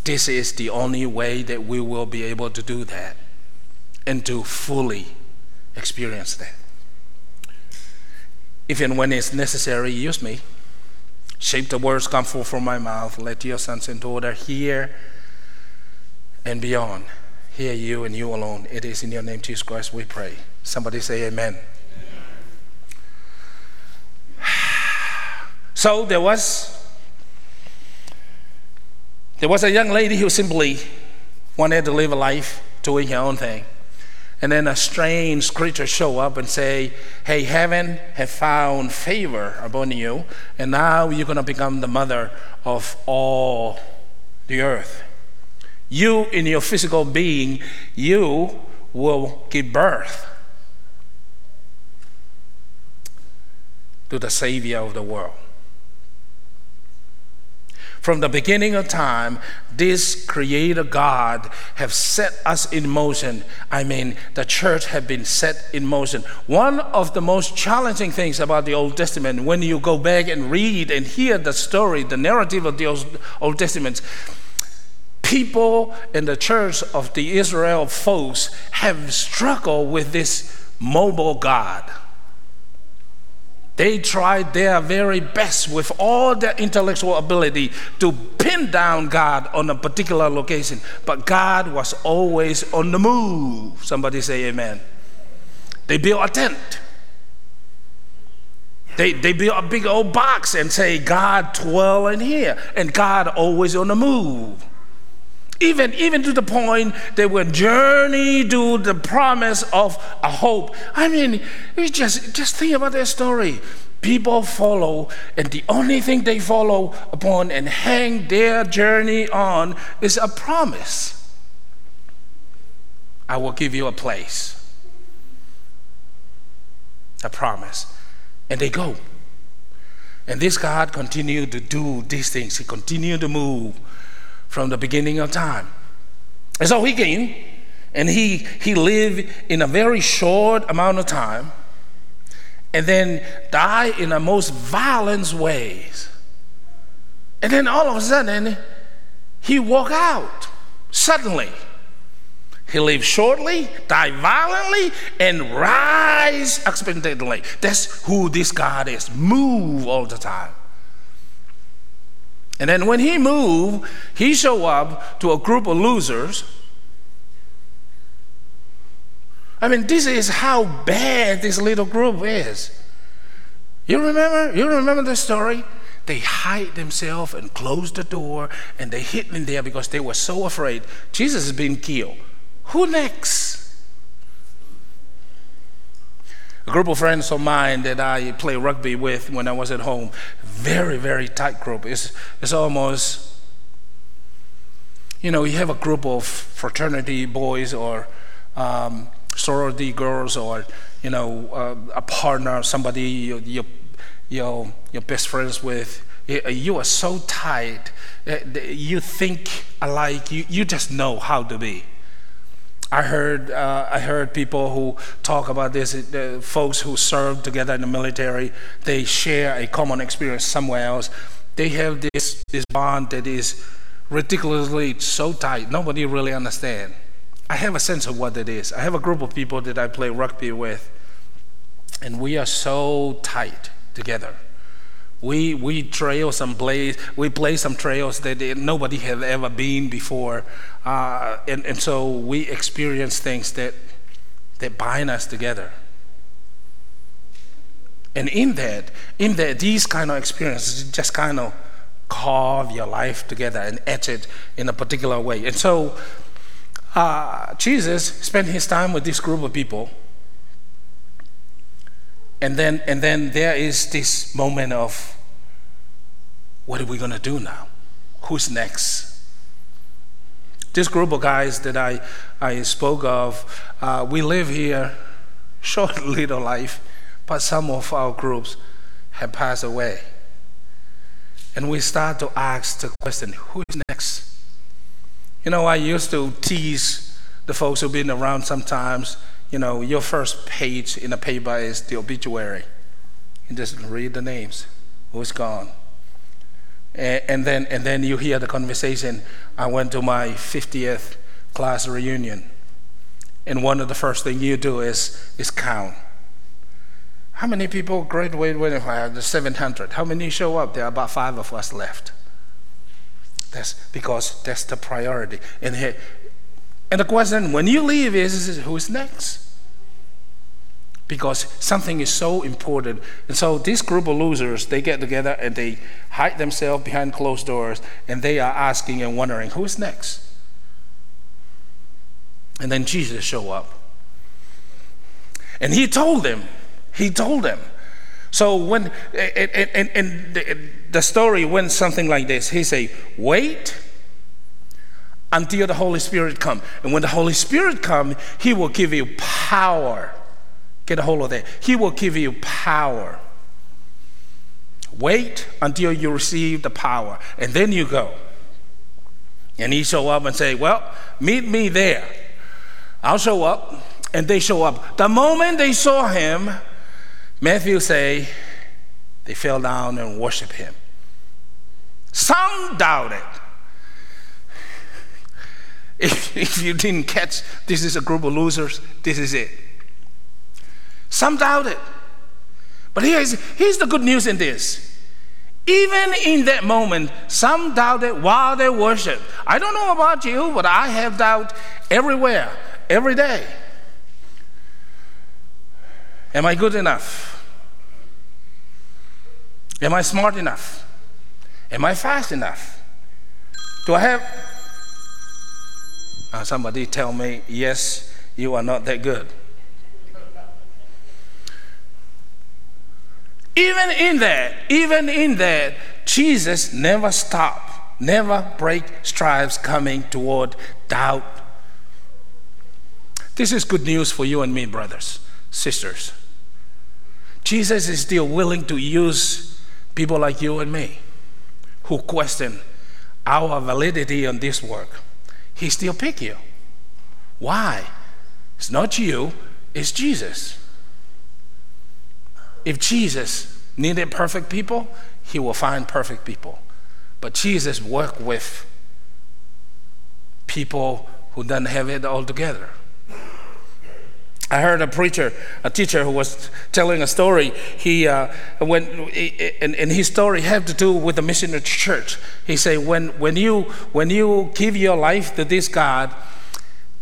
This 0.04 0.28
is 0.28 0.54
the 0.54 0.70
only 0.70 1.06
way 1.06 1.44
that 1.44 1.66
we 1.66 1.80
will 1.80 2.06
be 2.06 2.24
able 2.24 2.50
to 2.50 2.62
do 2.62 2.84
that 2.86 3.16
and 4.06 4.26
to 4.26 4.44
fully 4.44 5.08
experience 5.76 6.36
that. 6.36 6.54
If 8.68 8.82
and 8.82 8.98
when 8.98 9.12
it's 9.12 9.34
necessary, 9.34 9.92
use 9.92 10.22
me. 10.22 10.40
Shape 11.40 11.70
the 11.70 11.78
words 11.78 12.08
come 12.08 12.24
forth 12.24 12.48
from 12.48 12.64
my 12.64 12.78
mouth. 12.78 13.18
Let 13.20 13.44
your 13.44 13.58
sons 13.58 13.90
and 13.90 14.00
daughters 14.00 14.48
hear 14.48 14.96
and 16.46 16.62
beyond. 16.62 17.06
Hear 17.56 17.74
you 17.74 18.04
and 18.04 18.16
you 18.16 18.34
alone. 18.34 18.68
It 18.72 18.84
is 18.84 19.04
in 19.04 19.12
your 19.12 19.22
name, 19.22 19.40
Jesus 19.40 19.62
Christ, 19.62 19.94
we 19.94 20.06
pray. 20.06 20.38
Somebody 20.64 21.00
say 21.00 21.28
amen. 21.28 21.56
amen. 21.56 21.66
So 25.76 26.06
there 26.06 26.22
was 26.22 26.84
there 29.40 29.50
was 29.50 29.64
a 29.64 29.70
young 29.70 29.90
lady 29.90 30.16
who 30.16 30.30
simply 30.30 30.80
wanted 31.58 31.86
to 31.86 31.92
live 31.92 32.12
a 32.12 32.16
life 32.16 32.64
doing 32.82 33.10
her 33.10 33.18
own 33.18 33.38
thing. 33.38 33.66
And 34.42 34.52
then 34.52 34.68
a 34.68 34.76
strange 34.76 35.54
creature 35.54 35.86
show 35.86 36.20
up 36.20 36.38
and 36.38 36.48
say, 36.48 36.94
Hey, 37.26 37.44
heaven 37.44 38.00
have 38.16 38.30
found 38.30 38.94
favor 38.94 39.56
upon 39.62 39.92
you, 39.92 40.26
and 40.58 40.72
now 40.72 41.10
you're 41.10 41.28
gonna 41.28 41.44
become 41.44 41.82
the 41.82 41.88
mother 41.88 42.32
of 42.66 42.98
all 43.06 43.80
the 44.48 44.62
earth. 44.62 45.04
You 45.94 46.24
in 46.32 46.48
your 46.48 46.60
physical 46.60 47.06
being, 47.06 47.62
you 47.94 48.60
will 48.94 49.46
give 49.52 49.72
birth 49.72 50.26
to 54.10 54.18
the 54.18 54.32
Savior 54.32 54.80
of 54.80 54.96
the 54.96 55.04
world. 55.04 55.36
From 58.02 58.22
the 58.22 58.28
beginning 58.28 58.74
of 58.74 58.88
time, 58.88 59.38
this 59.72 60.26
Creator 60.26 60.86
God 60.86 61.52
have 61.76 61.94
set 61.94 62.34
us 62.44 62.74
in 62.74 62.90
motion. 62.90 63.44
I 63.72 63.84
mean, 63.84 64.16
the 64.34 64.46
church 64.46 64.88
have 64.88 65.08
been 65.08 65.26
set 65.26 65.70
in 65.74 65.86
motion. 65.86 66.24
One 66.48 66.80
of 66.80 67.14
the 67.14 67.22
most 67.22 67.56
challenging 67.56 68.10
things 68.10 68.40
about 68.40 68.66
the 68.66 68.74
Old 68.74 68.98
Testament, 68.98 69.44
when 69.44 69.62
you 69.62 69.80
go 69.80 70.00
back 70.00 70.28
and 70.28 70.50
read 70.50 70.90
and 70.90 71.06
hear 71.06 71.38
the 71.38 71.54
story, 71.54 72.02
the 72.04 72.18
narrative 72.18 72.66
of 72.66 72.80
the 72.80 72.88
Old 73.40 73.60
Testament, 73.60 74.02
people 75.24 75.96
in 76.14 76.26
the 76.26 76.38
church 76.38 76.84
of 76.94 77.12
the 77.16 77.38
Israel 77.40 77.88
folks 77.88 78.54
have 78.72 79.12
struggled 79.12 79.92
with 79.92 80.12
this 80.12 80.70
mobile 80.80 81.36
God. 81.36 81.90
They 83.76 83.98
tried 83.98 84.54
their 84.54 84.80
very 84.82 85.20
best 85.20 85.68
with 85.68 85.92
all 85.98 86.36
their 86.36 86.54
intellectual 86.58 87.16
ability 87.16 87.72
to 88.00 88.12
pin 88.12 88.70
down 88.70 89.08
God 89.08 89.50
on 89.52 89.70
a 89.72 89.76
particular 89.76 90.30
location, 90.30 90.80
but 91.06 91.26
God 91.26 91.74
was 91.74 91.94
always 92.04 92.72
on 92.72 92.92
the 92.92 93.00
move. 93.00 93.84
Somebody 93.84 94.22
say 94.22 94.46
amen. 94.46 94.80
They 95.88 95.98
built 95.98 96.24
a 96.24 96.32
tent. 96.32 96.80
They, 98.96 99.14
they 99.14 99.34
built 99.34 99.58
a 99.58 99.68
big 99.68 99.88
old 99.88 100.14
box 100.14 100.54
and 100.54 100.72
say, 100.72 101.00
God 101.00 101.54
dwell 101.54 102.06
in 102.08 102.20
here, 102.20 102.62
and 102.76 102.94
God 102.94 103.28
always 103.28 103.76
on 103.76 103.88
the 103.88 103.96
move. 103.96 104.64
Even, 105.64 105.94
even 105.94 106.24
to 106.24 106.34
the 106.34 106.42
point 106.42 106.94
they 107.16 107.26
will 107.26 107.50
journey 107.50 108.48
to 108.50 108.78
the 108.80 108.94
promise 108.94 109.64
of 109.72 109.96
a 110.22 110.30
hope. 110.30 110.76
I 110.94 111.08
mean, 111.08 111.42
you 111.78 111.90
just, 111.90 112.36
just 112.36 112.56
think 112.58 112.74
about 112.74 112.92
their 112.92 113.06
story. 113.06 113.62
People 114.02 114.44
follow, 114.44 115.08
and 115.38 115.48
the 115.48 115.64
only 115.70 116.02
thing 116.02 116.26
they 116.26 116.38
follow 116.38 116.94
upon 117.14 117.50
and 117.50 117.70
hang 117.70 118.28
their 118.28 118.66
journey 118.66 119.30
on 119.30 119.78
is 120.02 120.18
a 120.18 120.28
promise. 120.28 121.34
I 123.30 123.38
will 123.38 123.54
give 123.54 123.74
you 123.74 123.88
a 123.88 123.94
place. 123.94 124.60
A 127.24 127.30
promise. 127.30 127.86
And 128.50 128.60
they 128.60 128.70
go. 128.70 128.98
And 130.28 130.42
this 130.42 130.58
God 130.58 130.92
continued 130.92 131.54
to 131.54 131.62
do 131.62 132.02
these 132.02 132.30
things. 132.30 132.58
He 132.58 132.66
continued 132.66 133.22
to 133.22 133.30
move 133.30 133.80
from 134.54 134.70
the 134.70 134.78
beginning 134.78 135.18
of 135.18 135.32
time. 135.32 135.68
And 136.60 136.70
so 136.70 136.84
he 136.84 136.94
came 136.94 137.34
and 137.96 138.08
he, 138.08 138.38
he 138.38 138.76
lived 138.76 139.28
in 139.50 139.64
a 139.64 139.68
very 139.68 140.00
short 140.00 140.70
amount 140.70 141.00
of 141.00 141.08
time 141.08 141.52
and 142.72 142.86
then 142.86 143.26
died 143.50 144.00
in 144.00 144.10
the 144.10 144.20
most 144.20 144.54
violent 144.54 145.34
ways. 145.34 146.08
And 147.42 147.52
then 147.52 147.68
all 147.68 147.88
of 147.88 147.96
a 147.96 148.02
sudden, 148.02 148.56
he 149.42 149.58
walked 149.58 149.92
out 149.92 150.48
suddenly. 150.92 151.50
He 152.72 152.80
lived 152.80 153.06
shortly, 153.06 153.70
died 153.88 154.14
violently, 154.14 154.92
and 155.20 155.52
rise 155.56 156.60
expectantly. 156.68 157.42
That's 157.60 158.04
who 158.06 158.30
this 158.30 158.52
God 158.52 158.88
is. 158.88 159.10
Move 159.16 159.88
all 159.88 160.06
the 160.06 160.18
time. 160.20 160.54
And 162.60 162.70
then 162.70 162.86
when 162.86 163.00
he 163.00 163.18
moved, 163.18 163.88
he 164.16 164.34
showed 164.34 164.64
up 164.66 165.20
to 165.20 165.32
a 165.32 165.38
group 165.38 165.68
of 165.68 165.78
losers. 165.78 166.44
I 169.62 169.68
mean, 169.68 169.88
this 169.88 170.06
is 170.06 170.30
how 170.30 170.66
bad 170.84 171.42
this 171.42 171.60
little 171.60 171.86
group 171.86 172.22
is. 172.24 172.72
You 173.88 174.00
remember? 174.06 174.56
You 174.56 174.68
remember 174.70 175.04
the 175.04 175.16
story? 175.16 175.64
They 176.06 176.20
hide 176.20 176.76
themselves 176.76 177.34
and 177.34 177.54
close 177.54 177.92
the 177.92 178.04
door 178.04 178.50
and 178.78 178.92
they 178.92 179.02
hid 179.02 179.34
in 179.34 179.46
there 179.46 179.64
because 179.64 179.88
they 179.88 180.02
were 180.02 180.14
so 180.14 180.46
afraid 180.46 180.84
Jesus 181.12 181.46
is 181.46 181.54
being 181.54 181.78
killed. 181.78 182.18
Who 182.66 182.88
next? 182.88 183.53
A 186.66 186.72
group 186.72 186.88
of 186.88 186.98
friends 186.98 187.32
of 187.32 187.42
mine 187.42 187.84
that 187.84 188.00
I 188.00 188.32
play 188.32 188.56
rugby 188.56 188.96
with 188.96 189.30
when 189.30 189.48
I 189.48 189.52
was 189.52 189.70
at 189.70 189.82
home, 189.82 190.12
very, 190.44 190.98
very 190.98 191.28
tight 191.28 191.60
group. 191.60 191.86
It's, 191.86 192.14
it's 192.42 192.54
almost, 192.54 193.38
you 195.22 195.30
know, 195.30 195.44
you 195.44 195.58
have 195.58 195.70
a 195.70 195.76
group 195.76 196.06
of 196.06 196.24
fraternity 196.24 197.26
boys 197.26 197.74
or 197.74 198.08
um, 198.56 199.10
sorority 199.36 199.92
girls 199.92 200.38
or, 200.38 200.66
you 201.02 201.10
know, 201.10 201.50
uh, 201.52 201.76
a 201.96 202.02
partner, 202.02 202.64
somebody 202.64 203.02
you, 203.02 203.40
you, 203.40 203.66
you, 204.30 204.74
you're 204.94 205.02
best 205.02 205.28
friends 205.28 205.62
with. 205.62 206.06
You 206.28 206.78
are 206.78 206.86
so 206.86 207.20
tight. 207.28 207.92
You 208.26 209.02
think 209.02 209.66
alike. 209.82 210.32
You, 210.32 210.46
you 210.48 210.64
just 210.64 210.90
know 210.90 211.20
how 211.20 211.44
to 211.44 211.58
be. 211.58 211.84
I 212.94 213.02
heard, 213.02 213.50
uh, 213.50 213.88
I 213.90 213.98
heard 213.98 214.36
people 214.36 214.70
who 214.72 214.98
talk 215.24 215.50
about 215.50 215.74
this, 215.74 215.96
uh, 215.96 216.40
folks 216.44 216.82
who 216.82 216.96
serve 216.96 217.42
together 217.42 217.74
in 217.74 217.82
the 217.82 217.88
military, 217.88 218.52
they 218.84 219.04
share 219.04 219.58
a 219.58 219.66
common 219.66 220.00
experience 220.00 220.46
somewhere 220.46 220.86
else. 220.86 221.10
They 221.56 221.70
have 221.70 222.08
this, 222.14 222.44
this 222.52 222.64
bond 222.72 223.10
that 223.10 223.26
is 223.26 223.68
ridiculously 224.12 225.00
so 225.00 225.34
tight, 225.34 225.72
nobody 225.72 226.06
really 226.06 226.34
understands. 226.34 226.94
I 227.50 227.56
have 227.56 227.74
a 227.74 227.80
sense 227.80 228.06
of 228.06 228.20
what 228.20 228.38
it 228.38 228.48
is. 228.48 228.72
I 228.72 228.82
have 228.82 228.94
a 228.94 229.00
group 229.00 229.24
of 229.24 229.34
people 229.34 229.60
that 229.62 229.80
I 229.80 229.88
play 229.88 230.12
rugby 230.12 230.52
with, 230.52 230.92
and 232.00 232.20
we 232.20 232.38
are 232.38 232.46
so 232.46 233.20
tight 233.24 233.72
together. 233.96 234.36
We, 235.24 235.54
we 235.54 235.84
trail 235.84 236.34
some 236.34 236.54
plays, 236.54 236.98
we 237.16 237.30
play 237.30 237.56
some 237.56 237.76
trails 237.76 238.20
that 238.20 238.42
nobody 238.58 238.98
has 238.98 239.24
ever 239.24 239.48
been 239.48 239.90
before. 239.90 240.44
Uh, 240.84 241.38
and, 241.48 241.66
and 241.66 241.78
so 241.78 242.12
we 242.12 242.50
experience 242.50 243.20
things 243.20 243.54
that, 243.54 243.74
that 244.60 244.78
bind 244.78 245.10
us 245.10 245.26
together. 245.26 245.72
And 248.14 248.28
in 248.28 248.56
that, 248.56 248.92
in 249.18 249.38
that, 249.38 249.60
these 249.60 249.86
kind 249.86 250.12
of 250.12 250.18
experiences 250.18 250.92
just 250.92 251.14
kind 251.14 251.40
of 251.40 251.54
carve 252.10 252.72
your 252.72 252.86
life 252.86 253.26
together 253.26 253.62
and 253.62 253.80
etch 253.88 254.10
it 254.10 254.28
in 254.58 254.68
a 254.68 254.74
particular 254.74 255.22
way. 255.22 255.46
And 255.46 255.56
so 255.56 255.98
uh, 256.96 257.54
Jesus 257.56 258.04
spent 258.04 258.48
his 258.48 258.68
time 258.68 258.92
with 258.92 259.06
this 259.06 259.22
group 259.22 259.42
of 259.42 259.54
people. 259.54 259.90
And 262.44 262.58
then, 262.58 262.82
and 262.88 263.02
then 263.02 263.32
there 263.32 263.56
is 263.56 263.90
this 263.90 264.36
moment 264.36 264.74
of 264.74 265.16
what 266.66 266.82
are 266.82 266.86
we 266.86 266.98
going 266.98 267.12
to 267.12 267.18
do 267.18 267.40
now? 267.40 267.70
Who's 268.24 268.52
next? 268.52 269.24
This 270.74 270.90
group 270.90 271.14
of 271.14 271.22
guys 271.22 271.62
that 271.62 271.78
I, 271.78 272.02
I 272.42 272.64
spoke 272.64 273.06
of, 273.06 273.64
uh, 273.80 274.06
we 274.10 274.22
live 274.22 274.50
here, 274.50 274.94
short 275.62 276.06
little 276.06 276.42
life, 276.42 276.82
but 277.26 277.40
some 277.40 277.72
of 277.72 277.94
our 277.94 278.12
groups 278.12 278.58
have 279.12 279.32
passed 279.32 279.64
away. 279.64 280.02
And 281.56 281.70
we 281.70 281.80
start 281.80 282.20
to 282.20 282.32
ask 282.38 282.82
the 282.82 282.94
question 283.02 283.32
who 283.32 283.64
is 283.70 283.82
next? 283.88 284.38
You 285.46 285.52
know, 285.52 285.66
I 285.66 285.76
used 285.76 286.12
to 286.12 286.34
tease 286.42 287.18
the 287.46 287.54
folks 287.54 287.80
who've 287.80 287.90
been 287.90 288.12
around 288.12 288.42
sometimes, 288.42 289.16
you 289.54 289.60
know, 289.60 289.80
your 289.80 290.02
first 290.02 290.46
page 290.46 290.98
in 290.98 291.14
a 291.14 291.18
paper 291.18 291.58
is 291.58 291.84
the 291.84 291.96
obituary. 291.96 292.64
You 293.48 293.56
just 293.56 293.80
read 293.80 294.14
the 294.14 294.22
names, 294.22 294.68
who's 295.14 295.32
gone 295.32 295.70
and 296.96 297.46
then, 297.46 297.66
and 297.68 297.84
then 297.84 298.04
you 298.04 298.18
hear 298.18 298.40
the 298.40 298.48
conversation. 298.48 299.22
I 299.58 299.68
went 299.68 299.92
to 299.94 300.02
my 300.02 300.30
50th 300.30 301.16
class 301.54 301.88
reunion. 301.88 302.50
And 303.46 303.64
one 303.64 303.82
of 303.82 303.88
the 303.88 303.96
first 303.96 304.24
things 304.24 304.42
you 304.42 304.58
do 304.58 304.80
is, 304.80 305.34
is 305.38 305.52
count. 305.52 305.96
How 307.34 307.48
many 307.48 307.68
people 307.68 308.04
graduated 308.04 308.58
when 308.58 308.74
uh, 308.74 309.10
the 309.10 309.22
700? 309.22 309.94
How 309.94 310.06
many 310.06 310.30
show 310.30 310.58
up? 310.58 310.76
There 310.76 310.86
are 310.86 310.88
about 310.88 311.12
five 311.12 311.38
of 311.38 311.52
us 311.52 311.74
left. 311.74 312.12
That's 313.52 313.74
because 313.92 314.42
that's 314.44 314.64
the 314.64 314.78
priority. 314.78 315.40
And, 315.62 315.96
and 316.94 317.00
the 317.00 317.06
question 317.06 317.52
when 317.52 317.66
you 317.66 317.82
leave 317.82 318.14
is, 318.14 318.48
is 318.48 318.60
who's 318.60 318.88
next? 318.88 319.44
because 321.08 321.46
something 321.60 322.00
is 322.00 322.12
so 322.12 322.42
important. 322.42 323.02
And 323.28 323.38
so 323.38 323.58
this 323.58 323.82
group 323.82 324.08
of 324.08 324.18
losers, 324.18 324.68
they 324.68 324.82
get 324.82 325.00
together 325.00 325.32
and 325.32 325.56
they 325.56 325.78
hide 326.12 326.38
themselves 326.38 326.84
behind 326.84 327.14
closed 327.14 327.46
doors 327.46 327.82
and 328.08 328.22
they 328.22 328.40
are 328.40 328.52
asking 328.52 329.02
and 329.02 329.16
wondering, 329.18 329.52
who's 329.52 329.78
next? 329.78 330.28
And 332.60 332.72
then 332.72 332.86
Jesus 332.86 333.24
show 333.24 333.52
up. 333.52 333.74
And 335.60 335.74
he 335.74 335.88
told 335.88 336.24
them, 336.24 336.44
he 336.96 337.10
told 337.10 337.44
them. 337.44 337.60
So 338.32 338.56
when, 338.56 338.92
and, 339.14 339.52
and, 339.52 339.90
and 339.94 340.34
the, 340.92 341.02
story 341.02 341.46
went 341.46 341.72
something 341.72 342.08
like 342.08 342.28
this. 342.28 342.50
He 342.50 342.64
say, 342.64 342.90
wait 343.18 343.80
until 345.34 345.68
the 345.68 345.74
Holy 345.74 346.00
Spirit 346.00 346.40
come. 346.40 346.62
And 346.84 346.94
when 346.94 347.02
the 347.02 347.10
Holy 347.10 347.34
Spirit 347.34 347.82
come, 347.82 348.16
he 348.40 348.54
will 348.54 348.70
give 348.70 348.94
you 348.94 349.08
power 349.18 350.14
Get 350.86 351.00
a 351.00 351.02
hold 351.02 351.22
of 351.22 351.30
that. 351.30 351.46
He 351.62 351.76
will 351.76 351.92
give 351.92 352.18
you 352.18 352.34
power. 352.42 353.20
Wait 354.98 355.48
until 355.62 355.94
you 355.94 356.12
receive 356.12 356.62
the 356.62 356.70
power, 356.70 357.20
and 357.38 357.54
then 357.54 357.72
you 357.72 357.88
go. 357.88 358.14
And 359.58 359.72
he 359.72 359.84
show 359.84 360.10
up 360.10 360.26
and 360.26 360.36
say, 360.36 360.56
"Well, 360.56 360.84
meet 361.20 361.48
me 361.48 361.70
there." 361.70 362.06
I'll 363.02 363.18
show 363.18 363.44
up, 363.44 363.74
and 364.14 364.28
they 364.28 364.40
show 364.40 364.64
up. 364.64 364.98
The 364.98 365.10
moment 365.10 365.58
they 365.58 365.74
saw 365.74 366.08
him, 366.08 366.50
Matthew 367.42 367.80
say, 367.80 368.30
they 369.26 369.34
fell 369.34 369.60
down 369.60 369.98
and 369.98 370.20
worship 370.20 370.54
him. 370.54 370.74
Some 372.12 372.78
doubted. 372.78 373.24
If, 376.00 376.36
if 376.36 376.62
you 376.62 376.74
didn't 376.74 377.08
catch, 377.08 377.44
this 377.68 377.84
is 377.84 377.96
a 377.96 378.02
group 378.02 378.24
of 378.24 378.34
losers. 378.34 378.82
This 379.04 379.20
is 379.20 379.34
it. 379.34 379.50
Some 381.10 381.38
doubt 381.38 381.68
it. 381.68 381.78
But 382.94 383.04
here's, 383.04 383.34
here's 383.56 383.78
the 383.78 383.86
good 383.86 384.02
news 384.02 384.28
in 384.28 384.38
this. 384.38 385.00
Even 385.66 386.14
in 386.26 386.46
that 386.46 386.64
moment, 386.64 387.12
some 387.28 387.74
doubted 387.74 388.22
while 388.22 388.56
they 388.56 388.70
worship. 388.70 389.22
I 389.48 389.60
don't 389.60 389.74
know 389.74 389.94
about 389.94 390.26
you, 390.26 390.52
but 390.54 390.66
I 390.66 390.88
have 390.88 391.18
doubt 391.18 391.54
everywhere, 391.90 392.52
every 392.90 393.16
day. 393.16 393.46
Am 396.34 396.46
I 396.46 396.56
good 396.56 396.76
enough? 396.76 397.46
Am 399.82 399.94
I 399.94 400.02
smart 400.02 400.36
enough? 400.36 400.86
Am 401.72 401.86
I 401.86 401.94
fast 401.96 402.32
enough? 402.32 402.84
Do 403.86 403.94
I 403.94 404.00
have. 404.00 404.53
Uh, 406.34 406.44
somebody 406.44 406.88
tell 406.88 407.14
me, 407.14 407.44
yes, 407.48 408.12
you 408.36 408.56
are 408.56 408.64
not 408.64 408.86
that 408.86 409.04
good. 409.04 409.28
Even 413.56 413.92
in 413.92 414.18
that, 414.18 414.56
even 414.68 415.08
in 415.10 415.38
that, 415.38 415.76
Jesus 416.06 416.74
never 416.74 417.12
stopped, 417.12 418.02
never 418.02 418.52
break 418.58 418.84
strides 419.04 419.60
coming 419.60 420.02
toward 420.10 420.56
doubt. 420.88 421.24
This 423.36 423.52
is 423.52 423.64
good 423.64 423.84
news 423.84 424.12
for 424.12 424.26
you 424.26 424.42
and 424.42 424.52
me, 424.56 424.66
brothers, 424.66 425.20
sisters. 425.52 426.14
Jesus 427.44 427.88
is 427.88 428.02
still 428.02 428.28
willing 428.28 428.66
to 428.66 428.78
use 428.78 429.62
people 429.94 430.18
like 430.18 430.42
you 430.42 430.60
and 430.60 430.72
me 430.72 430.98
who 431.84 432.00
question 432.00 432.60
our 433.28 433.62
validity 433.62 434.26
on 434.26 434.40
this 434.40 434.64
work. 434.64 435.02
He 435.56 435.70
still 435.70 435.94
pick 435.94 436.22
you. 436.22 436.38
Why? 437.40 437.88
It's 438.58 438.72
not 438.72 438.98
you, 438.98 439.34
it's 439.74 439.92
Jesus. 439.92 440.58
If 442.66 442.80
Jesus 442.80 443.62
needed 443.76 444.12
perfect 444.12 444.50
people, 444.50 444.88
he 445.24 445.40
will 445.40 445.54
find 445.54 445.88
perfect 445.88 446.26
people. 446.26 446.60
But 447.22 447.34
Jesus 447.34 447.82
worked 447.82 448.22
with 448.22 448.66
people 450.48 451.10
who 451.34 451.44
doesn't 451.44 451.66
have 451.66 451.90
it 451.90 452.06
all 452.06 452.24
together. 452.24 452.70
I 454.54 454.62
heard 454.62 454.82
a 454.82 454.88
preacher, 454.88 455.34
a 455.64 455.70
teacher 455.70 456.04
who 456.04 456.12
was 456.12 456.50
telling 456.72 457.02
a 457.02 457.08
story. 457.08 457.52
He 457.78 458.08
uh, 458.08 458.32
when 458.60 458.84
and, 459.62 459.76
and 459.76 459.92
his 459.92 460.08
story 460.08 460.42
had 460.42 460.68
to 460.68 460.74
do 460.74 460.94
with 460.94 461.16
the 461.16 461.22
missionary 461.22 461.62
church. 461.62 462.20
He 462.46 462.58
said, 462.58 462.86
when 462.86 463.10
when 463.20 463.36
you 463.36 463.64
when 463.94 464.10
you 464.10 464.52
give 464.54 464.78
your 464.78 464.96
life 464.96 465.36
to 465.38 465.44
this 465.46 465.68
God, 465.68 466.14